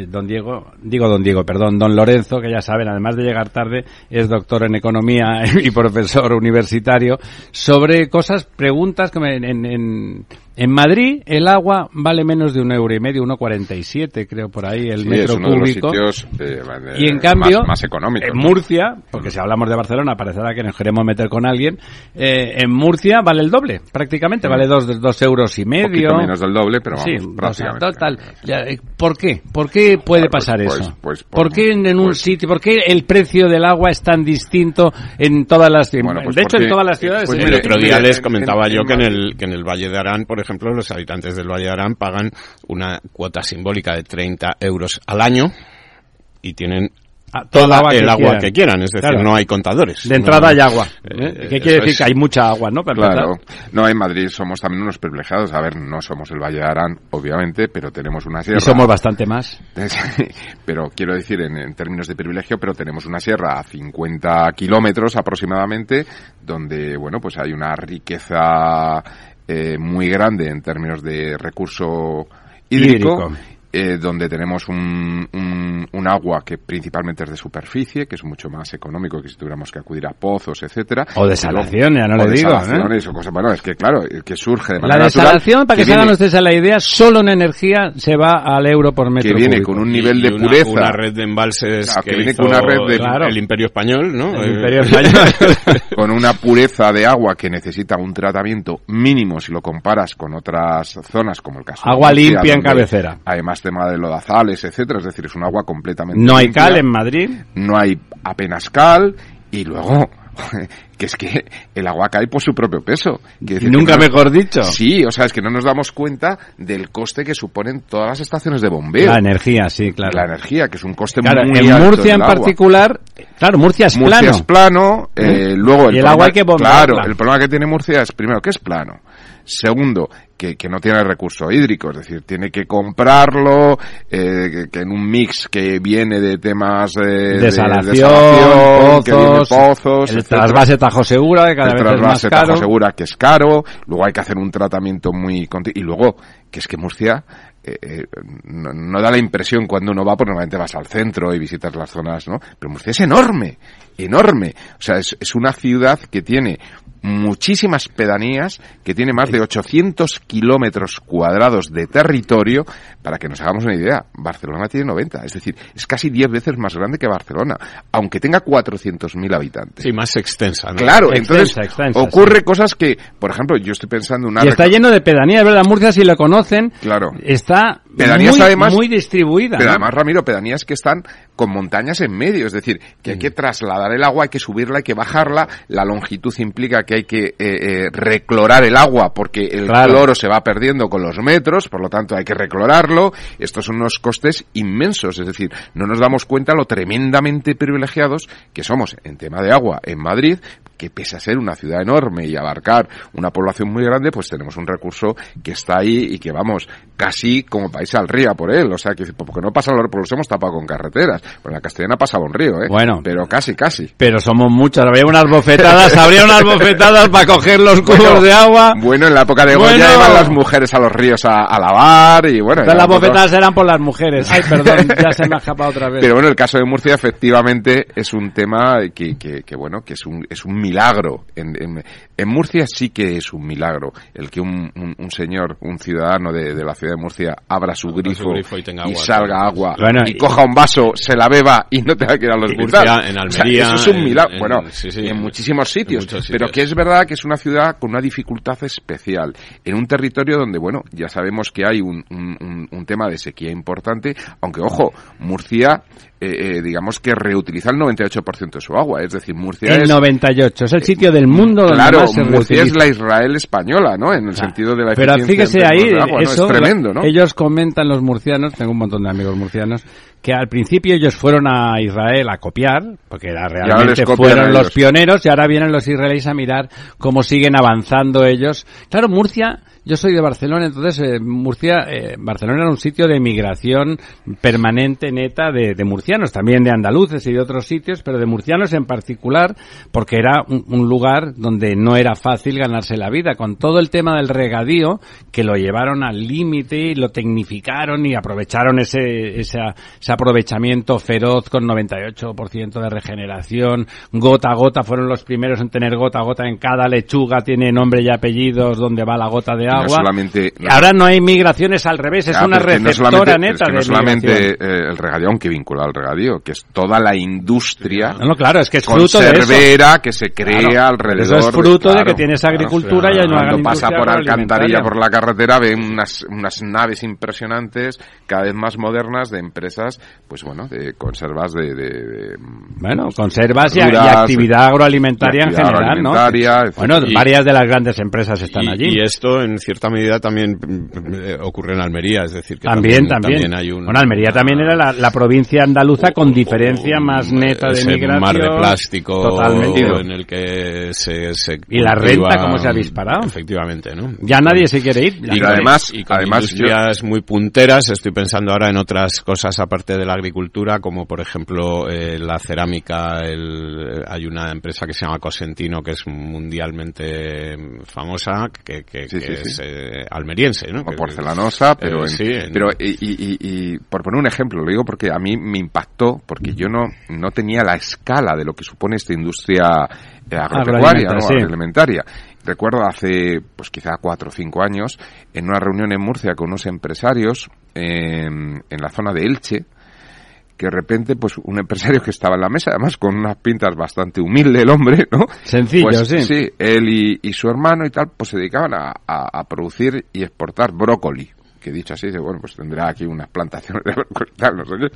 [0.07, 3.85] don Diego, digo don Diego, perdón, don Lorenzo, que ya saben, además de llegar tarde,
[4.09, 7.19] es doctor en economía y profesor universitario,
[7.51, 10.25] sobre cosas, preguntas que en, en,
[10.61, 14.87] en Madrid el agua vale menos de un euro y medio, 1,47 creo por ahí
[14.89, 15.89] el Sí, metro es uno de los cúbico.
[15.91, 16.61] sitios eh,
[16.97, 18.33] Y en cambio, más, en ¿no?
[18.41, 21.77] Murcia, porque si hablamos de Barcelona parecerá que nos queremos meter con alguien,
[22.15, 25.87] eh, en Murcia vale el doble, prácticamente, vale dos, dos euros y Un medio.
[25.87, 27.85] poquito menos del doble, pero vamos, Sí, o sea, prácticamente.
[27.85, 28.19] total.
[28.43, 29.41] Ya, eh, ¿Por qué?
[29.53, 30.97] ¿Por qué puede Pues, pasar pues, eso?
[31.01, 33.89] pues, por- ¿Por qué en, en un pues- sitio, por qué el precio del agua
[33.91, 37.23] es tan distinto en todas las Bueno, pues de hecho porque- en todas las ciudades
[37.29, 37.47] pues ¿eh?
[37.47, 39.63] el otro día en- les comentaba en- yo en que en el que en el
[39.63, 42.31] Valle de Arán, por ejemplo, los habitantes del Valle de Arán pagan
[42.67, 45.51] una cuota simbólica de 30 euros al año
[46.41, 46.89] y tienen
[47.31, 48.41] Ah, toda toda agua que el agua quieran.
[48.41, 49.21] que quieran, es decir, Claro.
[49.23, 50.09] no hay contadores.
[50.09, 51.47] de entrada No- hay agua Eh, ¿eh?
[51.47, 51.97] ¿qué quiere decir es.
[51.99, 53.35] que hay mucha agua no Para Claro.
[53.71, 55.53] No, en Madrid somos también unos privilegiados.
[55.53, 58.57] A ver, no somos el Valle de Arán, obviamente, pero tenemos una sierra.
[58.57, 59.61] y somos bastante más
[60.65, 65.15] pero quiero decir, en, en términos de privilegio, pero tenemos una sierra a 50 kilómetros
[65.15, 66.07] aproximadamente,
[66.41, 69.03] donde, bueno, pues hay una riqueza
[69.51, 72.27] eh, muy grande en términos de recurso
[72.69, 73.29] hídrico.
[73.29, 73.58] Hídrico.
[73.71, 78.49] Eh, donde tenemos un, un, un agua que principalmente es de superficie, que es mucho
[78.49, 81.05] más económico que si tuviéramos que acudir a pozos, etcétera.
[81.15, 83.31] O desalación, ya no o le digo, desalaciones o cosas.
[83.33, 85.93] Bueno, es que claro, eh, que surge de la manera natural, desalación para que, se
[85.93, 89.35] hagan ustedes a la idea solo en energía se va al euro por metro que
[89.35, 89.71] viene cúbico.
[89.73, 92.31] con un Y- nivel de una, pureza una red de embalses Claro, que, que viene
[92.31, 93.27] hizo con una red de- el, Claro.
[93.27, 94.41] el Imperio Español, ¿no?
[94.41, 95.13] El Eh, Imperio Español.
[95.95, 100.99] con una pureza de agua que necesita un tratamiento mínimo si lo comparas con otras
[101.11, 103.17] zonas como el caso de Agua limpia en cabecera.
[103.25, 106.77] Además tema de lodazales, etcétera, es decir, es un agua completamente no hay limpia, cal
[106.77, 107.29] en Madrid.
[107.55, 109.15] No hay apenas cal.
[109.51, 110.07] Y luego
[110.97, 111.43] que es que
[111.73, 113.19] el agua cae por su propio peso.
[113.39, 114.61] Decir que nunca no- mejor dicho.
[114.63, 118.19] Sí, o sea, es que no nos damos cuenta del coste que suponen todas las
[118.19, 119.11] estaciones de bombeo.
[119.11, 120.11] la energía sí claro.
[120.15, 122.99] La energía, que es un coste Claro, muy en alto Murcia en particular
[123.37, 124.35] claro Murcia es Murcia plano.
[124.35, 126.85] es plano, eh, luego el, Y el problema- agua hay que bombearla.
[126.95, 128.99] Claro, el problema que tiene Murcia es, primero, que es plano.
[129.43, 133.77] Segundo, que, que no tiene recurso hídrico, es decir, tiene que comprarlo,
[134.09, 139.11] eh, que, que en un mix que viene de temas eh, de desalación, desalación, que
[139.11, 140.41] viene pozos, pozos, el etcétera.
[140.43, 143.17] trasvase Tajo Segura que cada el vez es más trasvase caro Tajo Segura que es
[143.17, 146.15] caro, luego hay que hacer un tratamiento muy y luego
[146.51, 147.23] que es que Murcia
[147.63, 148.05] eh, eh,
[148.45, 151.75] no, no da la impresión cuando uno va, porque normalmente vas al centro y visitas
[151.75, 152.39] las zonas, ¿no?
[152.57, 153.57] Pero Murcia es enorme,
[153.97, 154.55] enorme.
[154.77, 156.57] O sea, es, es una ciudad que tiene
[157.01, 162.65] muchísimas pedanías, que tiene más de 800 kilómetros cuadrados de territorio.
[163.01, 166.57] Para que nos hagamos una idea, Barcelona tiene 90, es decir, es casi 10 veces
[166.57, 167.55] más grande que Barcelona,
[167.91, 169.83] aunque tenga 400.000 habitantes.
[169.83, 170.75] Sí, más extensa, ¿no?
[170.75, 174.49] Claro, Extensa, entonces extensa, ocurre cosas que, por ejemplo, yo estoy pensando en una y
[174.49, 177.11] está lleno de pedanías verdad Murcia si lo conocen Claro.
[177.23, 179.71] está Pedanías, muy, además- muy distribuida Pero ¿no?
[179.71, 181.03] además, Ramiro, pedanías que están
[181.35, 183.19] con montañas en medio, es decir, que hay Mm.
[183.19, 187.03] que trasladar el agua, hay que subirla, hay que bajarla, la longitud implica que hay
[187.03, 189.91] que eh, eh, reclorar el agua porque el Claro.
[189.93, 193.77] cloro se va perdiendo con los metros, por lo tanto hay que reclorarlo, estos son
[193.77, 199.17] unos costes inmensos, es decir, no nos damos cuenta lo tremendamente privilegiados que somos en
[199.17, 200.39] tema de agua en Madrid,
[200.79, 204.55] que pese a ser una ciudad enorme y abarcar una población muy grande, pues tenemos
[204.55, 208.69] un recurso que está ahí y que vamos, casi como país al río por él,
[208.73, 211.95] o sea, que porque no pasa los los hemos tapado con carreteras, en la castellana
[211.95, 212.67] pasaba un río, ¿eh?
[212.69, 212.99] Bueno.
[213.01, 213.89] Pero casi, casi.
[213.95, 218.73] Pero somos muchas, habría unas bofetadas, habría unas bofetadas para coger los cubos de agua.
[218.77, 219.93] Bueno, en la época de Goya Bueno.
[219.95, 222.63] iban las mujeres a los ríos a, a lavar y bueno.
[222.65, 224.29] Las bofetadas eran por las mujeres.
[224.29, 226.01] Ay, perdón, ya se me ha escapado otra vez.
[226.01, 229.93] Pero bueno, el caso de Murcia efectivamente es un tema que, que, que, bueno, que
[229.93, 231.23] es un, es un milagro.
[231.33, 231.81] En, en,
[232.17, 236.33] en Murcia sí que es un milagro el que un, un, un señor, un ciudadano
[236.33, 239.27] de, de la ciudad de Murcia abra su grifo, su grifo y tenga agua, salga
[239.27, 239.45] claro.
[239.47, 242.31] agua Bueno, y, y- coja un vaso, se la beba y no tenga que ir
[242.31, 244.33] a los En Almería, eso es un en- milagro.
[244.33, 247.77] en- bueno, sí, sí, en muchísimos sitios, Pero que es verdad que es una ciudad
[247.79, 249.33] con una dificultad especial.
[249.63, 253.17] En un territorio donde, bueno, ya sabemos que hay un, un, un- un tema de
[253.17, 255.83] sequía importante, aunque, ojo, Murcia,
[256.21, 259.01] eh, eh, digamos que reutiliza el 98% de su agua.
[259.01, 259.89] Es decir, Murcia El es...
[259.89, 263.95] 98, es el sitio del mundo donde Claro, más se Murcia es la Israel española,
[263.97, 264.13] ¿no?
[264.13, 266.19] En el sentido de la Pero eficiencia fíjese ahí, agua, ¿no?
[266.21, 266.49] eso, Es
[267.03, 269.83] ellos comentan los murcianos, tengo un montón de amigos murcianos,
[270.21, 275.25] que al principio ellos fueron a Israel a copiar, porque era realmente fueron los pioneros
[275.25, 278.65] y ahora vienen los israelíes a mirar cómo siguen avanzando ellos.
[278.89, 283.19] Claro, Murcia, yo soy de Barcelona, entonces eh, Murcia, eh, Barcelona era un sitio de
[283.19, 283.97] migración
[284.41, 288.73] permanente, neta, de, de murcianos, también de andaluces y de otros sitios, pero de murcianos
[288.73, 289.55] en particular,
[289.91, 293.89] porque era un, un lugar donde no era fácil ganarse la vida, con todo el
[293.89, 294.99] tema del regadío,
[295.31, 299.73] que lo llevaron al límite y lo tecnificaron y aprovecharon ese, esa-
[300.09, 305.95] ese aprovechamiento feroz con 98% de regeneración, gota a gota, fueron los primeros en tener
[305.95, 309.67] gota a gota en cada lechuga, tiene nombre y apellidos donde va la gota de
[309.67, 309.83] agua.
[309.83, 310.51] No solamente...
[310.59, 313.67] Y Ahora no hay migraciones al revés, es Ah, una no receptora solamente- neta es
[313.67, 314.55] que no de solamente eh,
[314.89, 318.69] el regadío, aunque vinculado al regadío, que es toda la industria No, no, claro, es
[318.69, 320.01] que es fruto de eso.
[320.01, 321.21] que se crea Claro, alrededor.
[321.21, 324.79] eso es fruto de claro, que tienes agricultura y hay una gran pasa por alcantarilla
[324.81, 330.43] por la carretera ven unas, unas naves impresionantes, cada vez más modernas, de empresas, pues
[330.43, 331.73] bueno, de conservas de...
[331.73, 332.35] de- de-
[332.81, 336.09] Bueno, conservas y, y verduras, actividad agroalimentaria y en actividad general, ¿no?
[336.11, 336.87] agroalimentaria, etcétera.
[336.87, 338.85] Bueno, Y- varias de las grandes empresas están y, allí.
[338.97, 343.07] y esto en cierta medida también mm, eh, ocurre en Almería, es decir, que También,
[343.07, 343.53] también.
[343.55, 347.85] hay un bueno, Almería también era la, la provincia andaluza con diferencia más neta de
[347.85, 348.19] migración.
[348.19, 349.81] mar de plástico Totalmente.
[349.81, 353.21] en el que se, se Y la renta, ¿cómo se ha disparado?
[353.25, 354.13] Efectivamente, ¿no?
[354.21, 355.19] Ya nadie se quiere ir.
[355.23, 359.88] Y además- y con además industrias muy punteras, estoy pensando ahora en otras cosas aparte
[359.97, 365.05] de la agricultura, como por ejemplo eh, la cerámica, el- hay una empresa que se
[365.05, 369.61] llama Cosentino que es mundialmente famosa, que, que- Sí, que sí, es sí.
[369.63, 370.81] eh, almeriense, ¿no?
[370.81, 372.97] o porcelanosa, pero, Eh, en- sí, en- pero y, y-
[373.33, 373.37] y-
[373.73, 376.83] y por poner un ejemplo, lo digo porque a mí me impactó, porque yo no,
[377.09, 379.87] no tenía la escala de lo que supone esta industria
[380.29, 381.17] eh, agropecuaria, ¿no?
[381.17, 381.33] Agroalimentaria, sí.
[381.35, 382.03] agroalimentaria.
[382.45, 384.97] Recuerdo hace, pues quizá cuatro o cinco años,
[385.33, 389.65] en una reunión en Murcia con unos empresarios en, en la zona de Elche,
[390.59, 393.75] que de repente, pues un empresario que estaba en la mesa, además con unas pintas
[393.77, 395.25] bastante humilde el hombre, ¿no?
[395.43, 396.49] Sencillo, Pues, sí.
[396.59, 400.21] él y, y su hermano y tal, pues se dedicaban a, a- a producir y
[400.21, 401.29] exportar brócoli.
[401.59, 403.93] Que dicho así, dice, bueno, pues tendrá aquí unas plantaciones de
[404.37, 404.87] tal, no sé qué.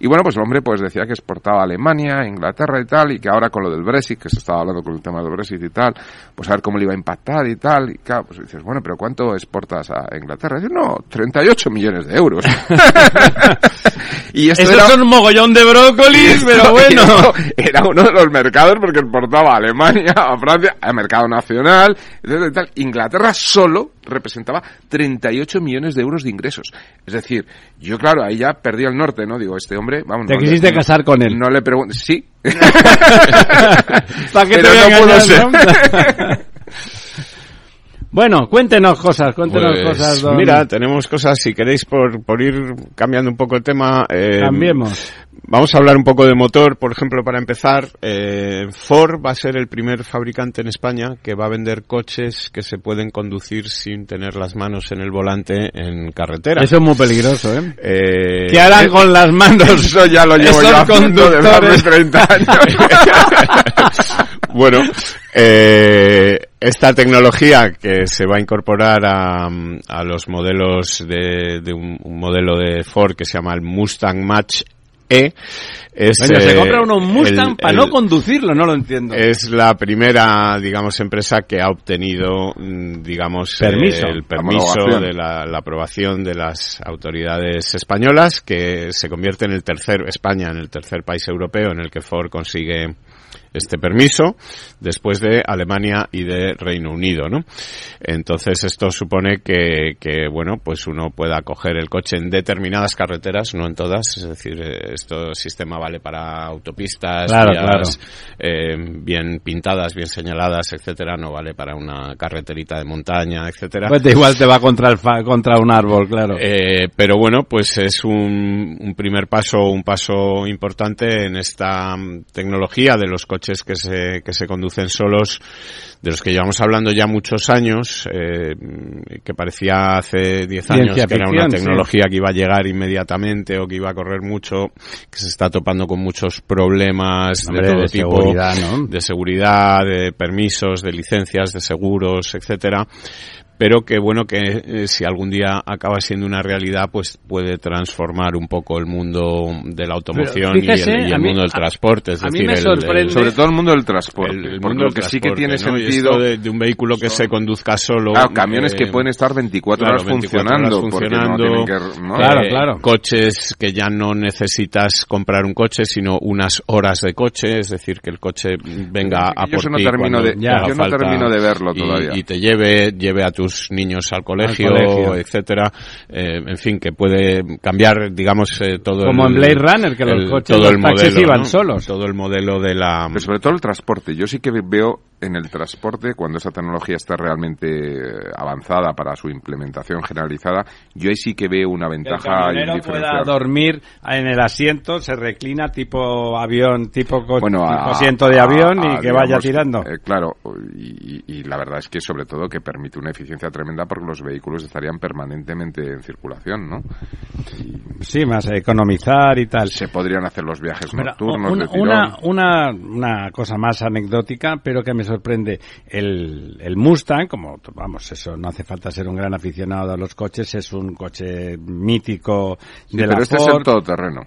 [0.00, 3.12] Y bueno, pues el hombre pues decía que exportaba a Alemania, a Inglaterra y tal,
[3.12, 5.30] y que ahora con lo del Brexit, que se estaba hablando con el tema del
[5.30, 5.94] Brexit y tal,
[6.34, 7.90] pues a ver cómo le iba a impactar y tal.
[7.90, 10.58] Y claro, pues dices, bueno, pero ¿cuánto exportas a Inglaterra?
[10.58, 12.44] Y dice, no, 38 millones de euros.
[14.32, 17.02] y esto Eso era- es un mogollón de brócolis, pero bueno.
[17.56, 22.50] era uno de los mercados porque exportaba a Alemania, a Francia, al mercado nacional, y
[22.52, 22.70] tal.
[22.76, 26.72] Inglaterra solo representaba 38 millones de euros de ingresos.
[27.06, 27.46] Es decir,
[27.78, 29.38] yo claro, ahí ya perdí el norte, ¿no?
[29.38, 30.26] Digo, este hombre, vamos.
[30.26, 31.38] Te no quisiste le- casar con él.
[31.38, 32.24] No le pregunto, sí.
[34.32, 35.44] ¿Para qué Pero te voy a no pudo engañar, ser.
[35.44, 35.50] no?
[38.10, 40.20] bueno, cuéntenos cosas, cuéntenos Pues, cosas.
[40.22, 44.06] don- Mira, tenemos cosas, si queréis, por, por ir cambiando un poco el tema.
[44.08, 45.12] eh, Cambiemos.
[45.44, 47.88] Vamos a hablar un poco de motor, por ejemplo, para empezar.
[48.02, 52.50] eh, Ford va a ser el primer fabricante en España que va a vender coches
[52.52, 56.62] que se pueden conducir sin tener las manos en el volante en carretera.
[56.62, 57.74] Eso es muy peligroso, ¿eh?
[57.82, 59.68] Eh, ¿Qué harán eh, con las manos?
[59.70, 61.82] Eso ya lo llevo yo haciendo desde hace conductores.
[61.84, 62.76] 30 años.
[64.52, 64.82] bueno,
[65.34, 71.96] eh, esta tecnología que se va a incorporar a, a los modelos de, de un,
[72.02, 74.62] un modelo de Ford que se llama el Mustang Match
[75.10, 75.32] E
[75.94, 79.14] es, se eh, compra uno un Mustang el- para el- no conducirlo, no lo entiendo.
[79.14, 84.06] es la primera, digamos, empresa que ha obtenido, mm, digamos, Permiso.
[84.06, 89.52] eh, el permiso de la, la aprobación de las autoridades españolas, que se convierte en
[89.52, 92.94] el tercer, España, en el tercer país europeo en el que Ford consigue
[93.52, 94.36] este permiso
[94.80, 97.40] después de Alemania y de Reino Unido, ¿no?
[98.00, 103.54] Entonces esto supone que, que bueno, pues uno pueda coger el coche en determinadas carreteras,
[103.54, 107.98] no en todas, es decir, eh, esto sistema vale para autopistas, vías,
[108.38, 113.88] Eh, bien pintadas, bien señaladas, etcétera, no vale para una carreterita de montaña, etcétera.
[113.88, 116.36] Pues igual te va contra el contra un árbol, claro.
[116.38, 122.24] Eh, pero bueno, pues es un, un primer paso, un paso importante en esta mm,
[122.32, 125.40] tecnología de los coches que se, que se conducen solos,
[126.00, 128.54] de los que llevamos hablando ya muchos años, eh,
[129.24, 131.56] que parecía hace 10 años que era una sí.
[131.56, 134.66] tecnología que iba a llegar inmediatamente o que iba a correr mucho,
[135.10, 138.86] que se está topando con muchos problemas Hombre, de todo de tipo, seguridad, ¿no?
[138.86, 142.86] de seguridad, de permisos, de licencias, de seguros, etcétera
[143.58, 148.36] pero que bueno que eh, si algún día acaba siendo una realidad pues puede transformar
[148.36, 151.24] un poco el mundo de la automoción Pero fíjese, y el, y el a mí-
[151.26, 153.72] mundo del transporte es a mí decir me el- sorprende- el, Sobre todo el mundo
[153.72, 154.32] del transporte.
[154.36, 156.18] el- mundo del que sí que tiene sentido.
[156.18, 159.84] de, de un vehículo que se conduzca solo Claro, camiones que eh, pueden estar 24
[159.84, 160.76] claro, horas 24 funcionando.
[160.78, 162.14] horas no que- ¿no?
[162.14, 162.78] Claro, eh, claro.
[162.80, 168.00] Coches que ya no necesitas comprar un coche, sino unas horas de coche, es decir,
[168.00, 168.50] que el coche
[168.90, 171.28] venga a Yo por eso no ti termino de- te haga yo no falta termino
[171.30, 172.10] de verlo y- todavía.
[172.14, 173.30] Y, te lleve, lleve a
[173.70, 175.14] niños al colegio, colegio.
[175.16, 175.72] etcétera.
[176.08, 180.04] Eh, en fin, que puede cambiar, digamos, eh, todo Como el, en Blade Runner, que
[180.04, 181.44] los el- coches, todo los el taxis modelo, iban ¿no?
[181.44, 181.86] solos.
[181.86, 183.06] Todo el modelo de la...
[183.08, 184.14] Pero sobre todo el transporte.
[184.14, 187.76] Yo sí que veo en el transporte, cuando esa tecnología está realmente
[188.36, 190.64] avanzada para su implementación generalizada,
[190.94, 192.50] yo ahí sí que veo una Que el ventaja
[192.86, 198.38] pueda dormir en el asiento, se reclina tipo avión, tipo, Bueno, tipo a- asiento de
[198.40, 199.80] avión a- y que vaya tirando.
[199.80, 200.36] eh, claro,
[200.76, 204.06] y, y- y la verdad es que sobre todo que permite una eficiencia tremenda porque
[204.06, 206.78] los vehículos estarían permanentemente en circulación, ¿no?
[208.00, 209.68] Sí, más economizar y tal.
[209.68, 211.88] Se podrían hacer los viajes Mira, nocturnos una, de tirón.
[211.88, 215.60] una, una, una cosa más anecdótica, pero que me sorprende.
[215.86, 220.14] El, el Mustang, como, vamos, eso no hace falta ser un gran aficionado a los
[220.14, 224.22] coches, es un coche mítico Sí, de la pero este es el todoterreno.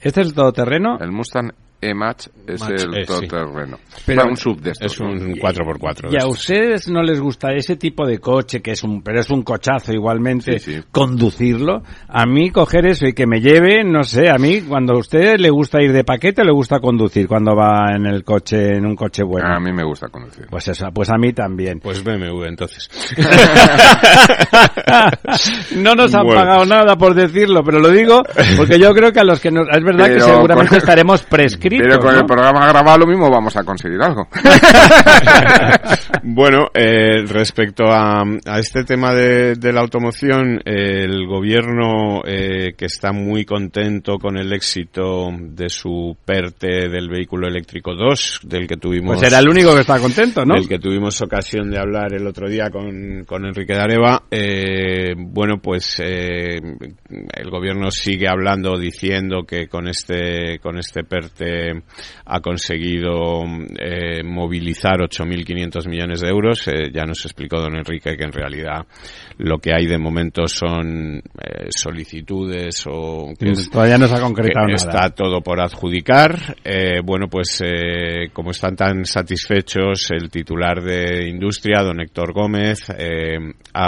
[0.00, 0.98] ¿Este es el todoterreno?
[1.00, 3.06] El Mustang E-Match es Match, el eh, sí.
[3.06, 3.78] todoterreno.
[4.06, 4.92] Pero- Pero un sub de estos.
[4.92, 6.10] Es un 4x4.
[6.10, 9.20] de ¿Y a ustedes no les gusta ese tipo de coche, que es un, pero
[9.20, 10.80] es un cochazo igualmente, Sí, sí.
[10.90, 11.82] conducirlo?
[12.08, 15.36] A mí coger eso y que me lleve, no sé, a mí cuando a usted
[15.38, 18.96] le gusta ir de paquete, le gusta conducir cuando va en el coche, en un
[18.96, 19.48] coche bueno.
[19.48, 20.46] A mí me gusta conducir.
[20.50, 21.80] Pues eso, pues a mí también.
[21.80, 22.88] Pues BMW, entonces.
[25.76, 26.40] no nos han Bueno.
[26.40, 28.22] pagado nada por decirlo, pero lo digo
[28.56, 31.22] porque yo creo que a los que nos, es verdad que Pero seguramente con- estaremos
[31.24, 31.65] prescritos.
[31.68, 32.20] Pero con ¿no?
[32.20, 34.28] el programa grabado lo mismo vamos a conseguir algo.
[36.22, 42.74] bueno, eh, respecto a, a este tema de, de la automoción, eh, el gobierno eh,
[42.76, 48.66] que está muy contento con el éxito de su PERTE del vehículo eléctrico 2, del
[48.66, 50.54] que tuvimos Pues era el único que está contento, ¿no?
[50.54, 55.58] del que tuvimos ocasión de hablar el otro día con, con Enrique Dareva, eh, bueno,
[55.62, 61.55] pues eh, el gobierno sigue hablando, diciendo que con este con este PERTE
[62.24, 63.44] ha conseguido
[63.78, 66.66] eh, movilizar 8.500 millones de euros.
[66.68, 68.86] Eh, ya nos explicó don Enrique que en realidad
[69.38, 74.20] lo que hay de momento son eh, solicitudes o que es- Todavía no se ha
[74.20, 74.90] concretado que nada.
[75.06, 76.56] está todo por adjudicar.
[76.64, 82.88] Eh, bueno, pues eh, como están tan satisfechos, el titular de Industria, don Héctor Gómez,
[82.96, 83.36] eh,
[83.74, 83.86] ha,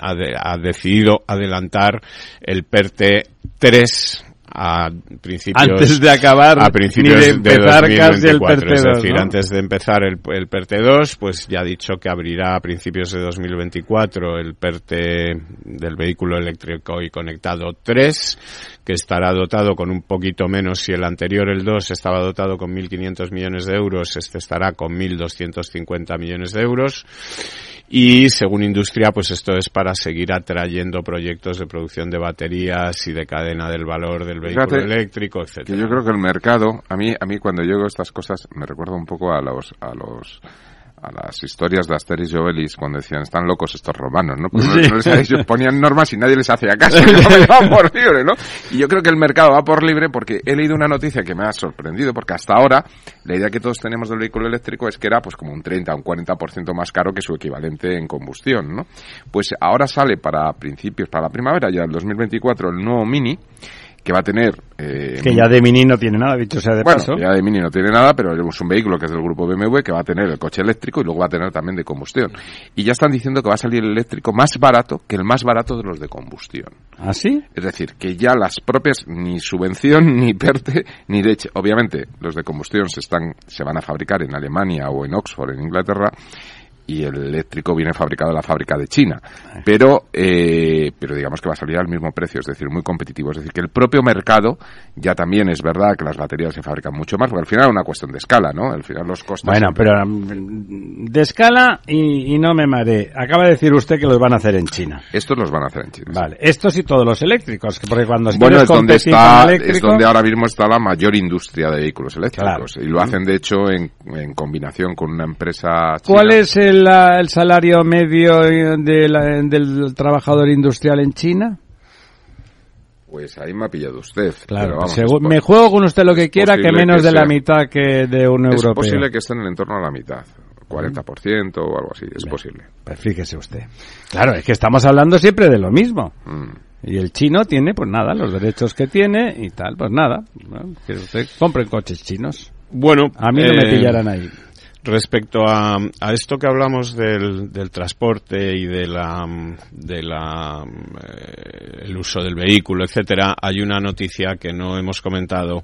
[0.00, 2.00] ha de- ha decidido adelantar
[2.40, 3.24] el PERTE
[3.58, 4.90] 3 a
[5.20, 8.94] principios Antes de acabar, a principios ni de empezar casi el 2024, PERTE es 2,
[8.96, 9.22] decir, ¿no?
[9.22, 13.12] antes de empezar el, el PERTE 2, pues ya ha dicho que abrirá a principios
[13.12, 15.34] de 2024 el PERTE
[15.64, 21.04] del vehículo eléctrico y conectado 3, que estará dotado con un poquito menos si el
[21.04, 26.52] anterior, el 2, estaba dotado con 1.500 millones de euros, este estará con 1.250 millones
[26.52, 27.06] de euros.
[27.92, 33.12] Y según industria, pues esto es para seguir atrayendo proyectos de producción de baterías y
[33.12, 35.78] de cadena del valor del vehículo Fíjate eléctrico, Que etcétera.
[35.78, 38.64] yo creo que el mercado, a mí, a mí cuando yo veo estas cosas, me
[38.64, 40.40] recuerda un poco a los, a los,
[41.02, 44.48] a las historias de Asterix y Obelix cuando decían están locos estos romanos, ¿no?
[44.48, 46.98] Pues no, no les ellos ponían normas y nadie les hacía caso,
[47.70, 48.32] por libre, ¿no?
[48.70, 51.34] Y yo creo que el mercado va por libre porque he leído una noticia que
[51.34, 52.84] me ha sorprendido porque hasta ahora
[53.24, 55.92] la idea que todos tenemos del vehículo eléctrico es que era pues como un 30
[55.92, 58.86] o un 40% más caro que su equivalente en combustión, ¿no?
[59.30, 63.38] Pues ahora sale para principios, para la primavera ya del 2024 el nuevo Mini
[64.02, 64.50] que va a tener...
[64.78, 67.16] Eh, que ya de Mini no tiene nada, dicho sea de bueno, paso.
[67.18, 69.80] ya de Mini no tiene nada, pero es un vehículo que es del grupo BMW
[69.84, 72.32] que va a tener el coche eléctrico y luego va a tener también de combustión.
[72.74, 75.44] Y ya están diciendo que va a salir el eléctrico más barato que el más
[75.44, 76.72] barato de los de combustión.
[76.98, 77.42] ¿Ah, sí?
[77.54, 82.42] Es decir, que ya las propias, ni subvención, ni PERTE, ni hecho, obviamente, los de
[82.42, 86.10] combustión se están, se van a fabricar en Alemania o en Oxford, en Inglaterra,
[86.90, 89.20] y el eléctrico viene fabricado en la fábrica de China.
[89.64, 93.30] Pero, eh, pero digamos que va a salir al mismo precio, es decir, muy competitivo.
[93.30, 94.58] Es decir, que el propio mercado,
[94.96, 97.70] ya también es verdad que las baterías se fabrican mucho más, porque al final es
[97.70, 98.72] una cuestión de escala, ¿no?
[98.72, 99.46] Al final los costos.
[99.46, 103.12] Bueno, pero mm, de escala y, y no me mareé.
[103.14, 105.00] Acaba de decir usted que los van a hacer en China.
[105.12, 106.12] Estos los van a hacer en China.
[106.14, 109.86] Vale, estos y todos los eléctricos, porque cuando Bueno, es donde está, con es eléctrico-
[109.88, 112.72] donde ahora mismo está la mayor industria de vehículos eléctricos.
[112.74, 112.86] Claro.
[112.86, 116.14] Y lo hacen, de hecho, en, en combinación con una empresa china.
[116.14, 121.58] ¿Cuál es el, ah, el salario medio de la- del trabajador industrial en China?
[123.10, 124.32] Pues ahí me ha pillado usted.
[124.46, 127.08] Claro, vamos, según- es me juego con usted lo que es quiera, que menos que
[127.08, 128.74] de la mitad que de un Es europeo.
[128.74, 130.24] posible que estén en el entorno a la mitad.
[130.68, 132.62] 40% o algo así, es posible.
[132.84, 133.64] Pues fíjese usted.
[134.08, 136.12] Claro, es que estamos hablando siempre de lo mismo.
[136.24, 136.50] Mm.
[136.84, 140.22] Y el chino tiene, pues nada, los derechos que tiene y tal, pues nada.
[140.48, 140.72] ¿no?
[140.86, 142.52] Que usted compre coches chinos.
[142.70, 144.30] Bueno, A mí no me eh, pillarán ahí.
[144.82, 149.26] Respecto a, a esto que hablamos del, del transporte y de la,
[149.70, 155.62] de la, eh, el uso del vehículo, etcétera, hay una noticia que no hemos comentado,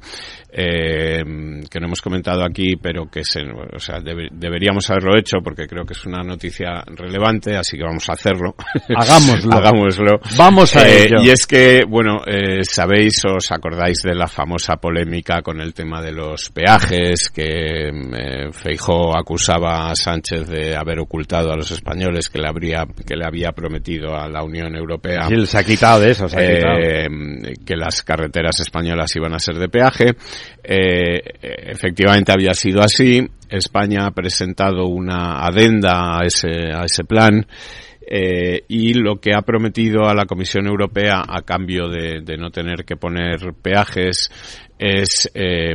[0.53, 1.23] eh,
[1.71, 5.67] que no hemos comentado aquí, pero que se, o sea, debe- deberíamos haberlo hecho porque
[5.67, 8.55] creo que es una noticia relevante, así que vamos a hacerlo.
[8.95, 9.53] Hagámoslo.
[9.55, 10.21] Hagámoslo.
[10.37, 11.23] Vamos a Eh, ello.
[11.23, 16.03] Y es que, bueno, eh, sabéis, os acordáis de la famosa polémica con el tema
[16.03, 18.53] de los peajes, que eh,
[19.15, 23.53] Acusaba a Sánchez de haber ocultado a los españoles que le habría, que le había
[23.53, 25.29] prometido a la Unión Europea.
[25.29, 26.79] Sí, se ha quitado de eso, se ha quitado.
[26.81, 27.09] eh,
[27.67, 30.15] que las carreteras españolas iban a ser de peaje.
[30.65, 33.27] Eh, efectivamente había sido así.
[33.49, 37.47] España ha presentado una adenda a ese, a ese plan.
[38.09, 42.51] eh, y lo que ha prometido a la Comisión Europea a cambio de, de no
[42.51, 44.31] tener que poner peajes
[44.79, 45.75] es eh,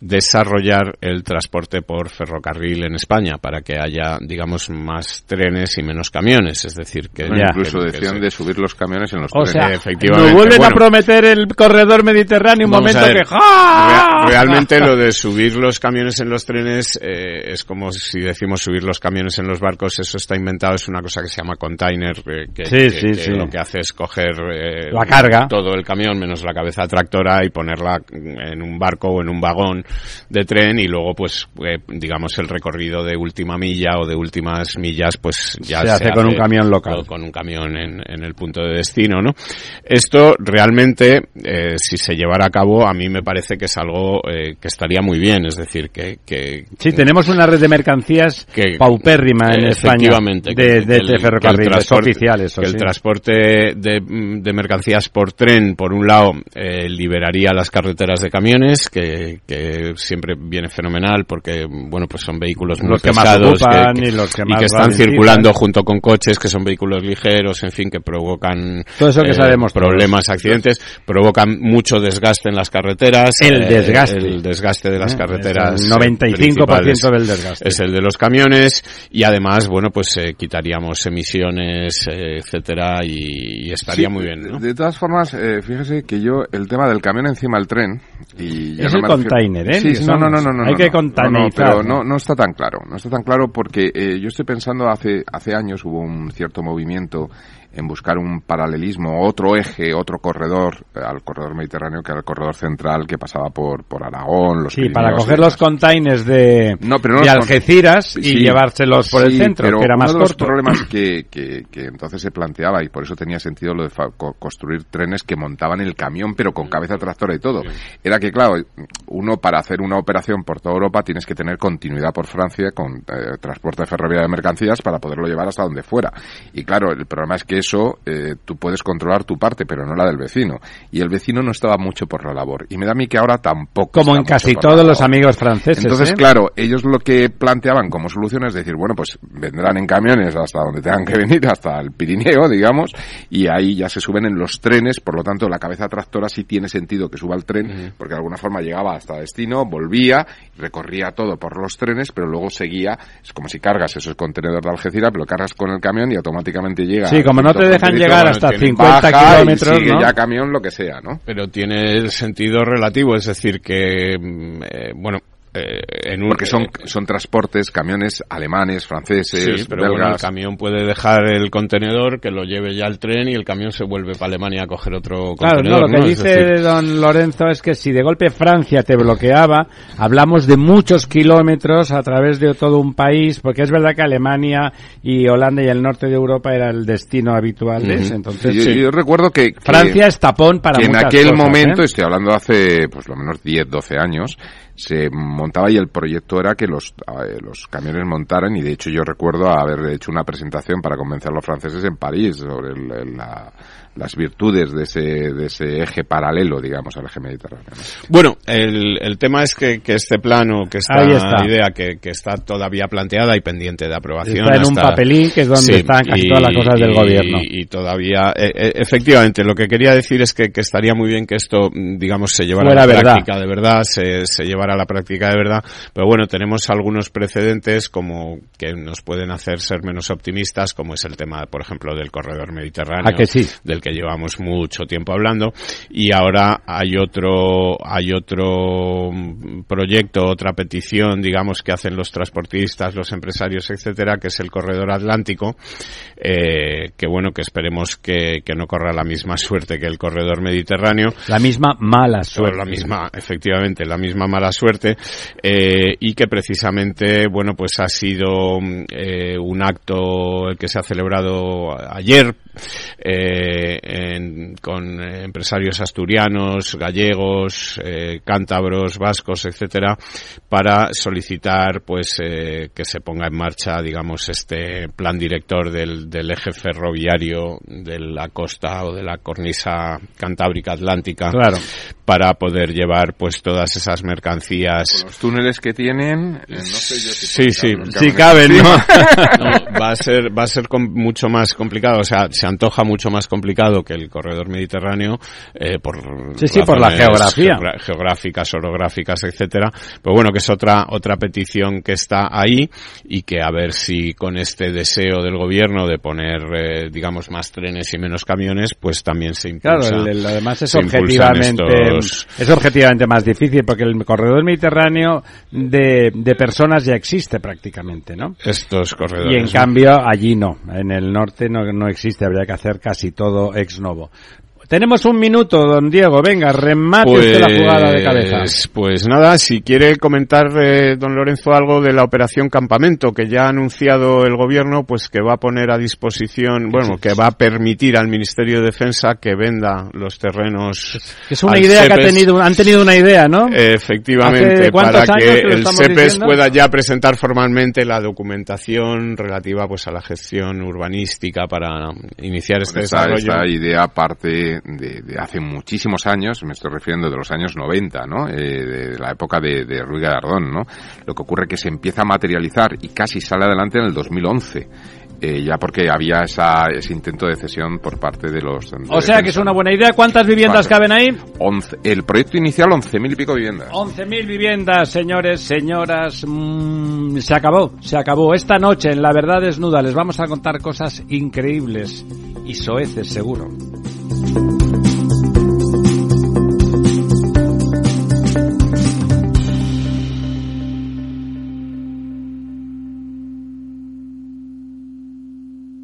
[0.00, 6.10] desarrollar el transporte por ferrocarril en España para que haya, digamos, más trenes y menos
[6.10, 6.64] camiones.
[6.64, 9.52] Es decir, que Bueno, incluso que- decían de subir los camiones en los O trenes.
[9.52, 10.72] sea, efectivamente, nos vuelven bueno.
[10.74, 13.18] a prometer el corredor mediterráneo un momento ver.
[13.18, 14.26] que ¡ja!
[14.26, 18.62] Rea- realmente lo de subir los camiones en los trenes eh, es como si decimos
[18.62, 21.56] subir los camiones en los barcos, eso está inventado, es una cosa que se llama
[21.56, 23.30] container, eh, que, Sí, que- sí, que sí.
[23.32, 25.46] lo que hace es coger eh, La carga.
[25.48, 29.40] todo el camión menos la cabeza tractora y ponerla en un barco o en un
[29.40, 29.84] vagón
[30.28, 34.76] de tren y luego pues eh, digamos el recorrido de última milla o de últimas
[34.78, 37.04] millas pues ya Se hace con un camión local.
[37.06, 39.32] con un camión en, en el punto de destino, ¿no?
[39.84, 44.20] Esto realmente, eh, si se llevara a cabo, a mí me parece que es algo
[44.28, 48.46] eh, que estaría muy bien, es decir, que, que Sí, tenemos una red de mercancías
[48.52, 52.54] que- paupérrima en España efectivamente, de, de, ferrocarriles oficiales.
[52.54, 52.76] que el sí.
[52.76, 53.32] transporte
[53.76, 59.40] de, de mercancías por tren, por un lado, eh, liberaría las carreteras de camiones, que,
[59.46, 63.96] que siempre viene fenomenal porque, bueno, pues son vehículos muy Los que más pesados ocupan
[64.02, 67.90] y los que más están circulando junto con coches que son vehículos ligeros, en fin,
[67.90, 69.86] que provocan Todo eso que sabemos todos.
[69.86, 73.30] problemas, accidentes, provocan mucho desgaste en las carreteras.
[73.40, 74.18] El eh, desgaste.
[74.18, 75.80] El desgaste de las Eh, carreteras.
[75.80, 77.68] es el eh, 95% principales del desgaste.
[77.68, 83.68] Es el de los camiones y además, bueno, pues eh, quitaríamos emisiones, eh, etcétera, y,
[83.68, 84.58] y estaría Sí, muy bien, ¿no?
[84.58, 88.00] De todas formas, eh, fíjese que yo, el tema del camión encima del tren,
[88.38, 89.94] y ya Es no el container, ¿eh?
[89.94, 90.64] Sí, no, no, no, no.
[90.64, 91.98] Hay que no, no, containerizar, pero ¿no?
[91.98, 95.22] no, no está tan claro, no está tan claro porque eh, yo estoy pensando hace,
[95.32, 97.28] hace años hubo un cierto movimiento
[97.72, 102.24] en buscar un paralelismo, otro eje, otro corredor eh, al corredor mediterráneo que era el
[102.24, 106.24] corredor central que pasaba por, por Aragón, los Sí, para Pirineos y coger los containers
[106.26, 109.84] de, No, pero no de con- Algeciras y Sí, llevárselos por el centro, pero que
[109.84, 113.14] era más uno de los problemas que, que, que entonces se planteaba y por eso
[113.14, 116.96] tenía sentido lo de fa- co- construir trenes que montaban el camión pero con cabeza
[116.98, 117.62] tractora y todo.
[118.02, 118.54] Era que claro
[119.06, 122.96] uno para hacer una operación por toda Europa tienes que tener continuidad por Francia con
[122.96, 126.12] eh, transporte ferroviario de mercancías para poderlo llevar hasta donde fuera.
[126.52, 129.94] Y claro el problema es que eso eh, tú puedes controlar tu parte pero no
[129.94, 130.58] la del vecino
[130.90, 133.18] y el vecino no estaba mucho por la labor y me da a mí que
[133.18, 135.84] ahora tampoco Como en casi todos los amigos franceses.
[135.84, 136.14] Entonces, ¿eh?
[136.14, 140.60] claro, ellos lo que planteaban como solución es decir, bueno, pues vendrán en camiones hasta
[140.60, 142.92] donde tengan que venir, hasta el Pirineo, digamos,
[143.28, 146.44] y ahí ya se suben en los trenes, por lo tanto, la cabeza tractora sí
[146.44, 150.26] tiene sentido que suba el tren, porque de alguna forma llegaba hasta destino, volvía,
[150.58, 154.70] recorría todo por los trenes, pero luego seguía, es como si cargas esos contenedores de
[154.70, 157.06] Algeciras, pero lo cargas con el camión y automáticamente llega.
[157.06, 159.78] Sí, al como no no te dejan llegar bueno, hasta tiene 50 baja y kilómetros,
[159.78, 160.00] sigue ¿no?
[160.00, 161.20] ya camión, lo que sea, ¿no?
[161.24, 165.18] Pero tiene sentido relativo, es decir, que, mm, eh, bueno,
[165.52, 170.00] eh, en un, Porque son, eh, son transportes, camiones alemanes, franceses, Sí, pero bueno, el
[170.02, 170.22] belgas.
[170.22, 173.84] camión puede dejar el contenedor, que lo lleve ya el tren y el camión se
[173.84, 175.80] vuelve para Alemania a coger otro Claro, contenedor.
[175.80, 176.06] no, lo que ¿no?
[176.06, 179.66] Dice decir, don Lorenzo es que si de golpe Francia te bloqueaba,
[179.98, 184.72] hablamos de muchos kilómetros a través de todo un país, porque es verdad que Alemania
[185.02, 188.02] y Holanda y el norte de Europa era el destino habitual de Ujú.
[188.04, 188.14] ese.
[188.14, 188.74] Entonces, yo, sí.
[188.80, 191.86] yo recuerdo que, que- Francia es tapón para que en muchas aquel cosas, momento, ¿eh?
[191.86, 194.38] estoy hablando hace pues lo menos 10, 12 años,
[194.80, 196.94] se montaba y el proyecto era que los,
[197.42, 201.34] los camiones montaran y de hecho yo recuerdo haber hecho una presentación para convencer a
[201.34, 203.52] los franceses en París sobre el- el- la-
[204.00, 207.66] las virtudes de ese, de ese eje paralelo, digamos, al eje mediterráneo.
[207.70, 207.76] ¿no?
[208.08, 211.46] Bueno, el, el tema es que, que este plano, que esta está.
[211.46, 214.44] idea que, que está todavía planteada y pendiente de aprobación.
[214.46, 216.94] Está en un papelín que es donde Sí, están casi todas las cosas del y-
[216.94, 217.38] gobierno.
[217.42, 221.26] Y todavía, eh, eh, efectivamente, lo que quería decir es que, que estaría muy bien
[221.26, 223.12] que esto, digamos, se llevara Fuera a la verdad.
[223.14, 225.62] práctica de verdad, se, se llevara a la práctica de verdad.
[225.92, 231.04] Pero bueno, tenemos algunos precedentes como que nos pueden hacer ser menos optimistas, como es
[231.04, 233.46] el tema, por ejemplo, del corredor mediterráneo ¿A que sí?
[233.64, 235.52] del que llevamos mucho tiempo hablando
[235.90, 242.94] y ahora hay otro hay otro mm, proyecto otra petición digamos que hacen los transportistas
[242.94, 245.56] los empresarios etcétera que es el corredor atlántico
[246.16, 250.42] eh, que bueno que esperemos que, que no corra la misma suerte que el corredor
[250.42, 252.56] mediterráneo La misma mala suerte.
[252.56, 254.96] la misma, efectivamente, la misma mala suerte,
[255.42, 260.78] eh, y que precisamente, bueno, pues ha sido mm, eh, un acto el que se
[260.78, 262.34] ha celebrado ayer
[262.98, 269.96] eh, en- con eh, empresarios asturianos, gallegos, eh, cántabros, vascos, etcétera,
[270.48, 276.30] para solicitar, pues, eh, que se ponga en marcha, digamos, este plan director del, del
[276.30, 281.58] eje ferroviario de la costa o de la cornisa cantábrica atlántica Claro.
[282.04, 287.12] para poder llevar pues todas esas mercancías Los túneles que tienen, eh, no sé yo
[287.12, 288.62] si Sí, sí, Sí caben, ¿no?
[289.38, 293.10] No, va a ser va a ser mucho más complicado o sea se antoja mucho
[293.10, 295.18] más complicado que el corredor mediterráneo
[295.54, 295.98] eh, por
[296.38, 297.56] Sí, sí, por la geografía.
[297.56, 299.70] geogra- geográficas orográficas etcétera
[300.02, 302.68] pero bueno que es otra otra petición que está ahí
[303.04, 307.50] y que a ver si con este deseo del gobierno de poner eh, digamos más
[307.52, 312.26] trenes y menos camiones pues también se Claro, impulsa el, el- además es objetivamente estos-
[312.38, 318.36] es objetivamente más difícil porque el corredor mediterráneo de, de personas ya existe prácticamente, ¿no?
[318.44, 319.50] estos corredores Y en ¿no?
[319.52, 323.78] cambio allí no, en el norte no, no existe, habría que hacer casi todo ex
[323.78, 324.10] novo.
[324.70, 328.68] Tenemos un minuto, don Diego, venga, remate usted la jugada de cabeza.
[328.72, 333.46] Pues nada, si quiere comentar eh, don Lorenzo algo de la operación Campamento que ya
[333.46, 337.30] ha anunciado el gobierno, pues que va a poner a disposición, bueno, que va a
[337.32, 341.00] permitir al Ministerio de Defensa que venda los terrenos.
[341.28, 343.48] Es una al idea que ha tenido, han tenido una idea, ¿no?
[343.48, 346.26] Efectivamente, ¿Hace cuántos para que el CEPES diciendo?
[346.26, 352.82] pueda ya presentar formalmente la documentación relativa pues a la gestión urbanística para iniciar este
[352.82, 353.32] esta, desarrollo.
[353.32, 358.06] esta idea parte de, de hace muchísimos años, me estoy refiriendo de los años 90,
[358.06, 358.28] ¿no?
[358.28, 358.34] Eh,
[358.92, 360.62] de la época de, de Ruy Gallardón, ¿no?
[361.06, 363.94] Lo que ocurre es que se empieza a materializar y casi sale adelante en el
[363.94, 364.68] 2011.
[365.22, 368.70] eh, ya porque había esa, ese intento de cesión por parte de los...
[368.70, 369.42] de O sea que es defensa.
[369.42, 369.90] una buena idea.
[369.94, 370.88] ¿Cuántas viviendas Vale.
[370.88, 371.08] caben ahí?
[371.38, 373.68] Once- el proyecto inicial, 11.000 y pico viviendas.
[373.70, 376.24] 11.000 viviendas, señores, señoras.
[376.26, 378.32] Mm, se acabó, se acabó.
[378.32, 382.06] Esta noche en La Verdad Desnuda les vamos a contar cosas increíbles
[382.46, 383.48] y soeces, seguro.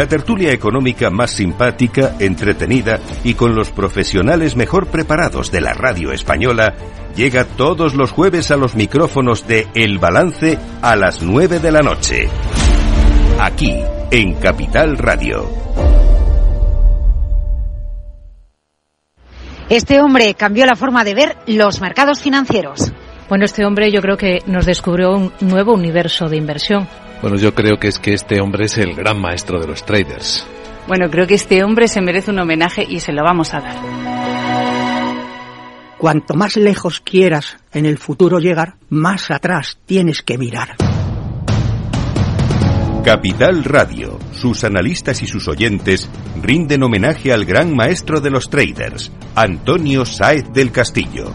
[0.00, 6.10] La tertulia económica más simpática, entretenida y con los profesionales mejor preparados de la radio
[6.10, 6.74] española
[7.14, 11.82] llega todos los jueves a los micrófonos de El Balance a las 9 de la
[11.82, 12.30] noche.
[13.38, 13.76] Aquí,
[14.10, 15.46] en Capital Radio.
[19.68, 22.90] Este hombre cambió la forma de ver los mercados financieros.
[23.28, 26.88] Bueno, este hombre yo creo que nos descubrió un nuevo universo de inversión.
[27.22, 30.46] Bueno, yo creo que es que este hombre es el gran maestro de los traders.
[30.86, 33.76] Bueno, creo que este hombre se merece un homenaje y se lo vamos a dar.
[35.98, 40.76] Cuanto más lejos quieras en el futuro llegar, más atrás tienes que mirar.
[43.04, 46.08] Capital Radio, sus analistas y sus oyentes
[46.42, 51.34] rinden homenaje al gran maestro de los traders, Antonio Sáez del Castillo.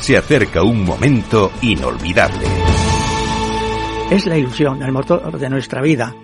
[0.00, 2.46] Se acerca un momento inolvidable.
[4.10, 6.14] Es la ilusión, el motor de nuestra vida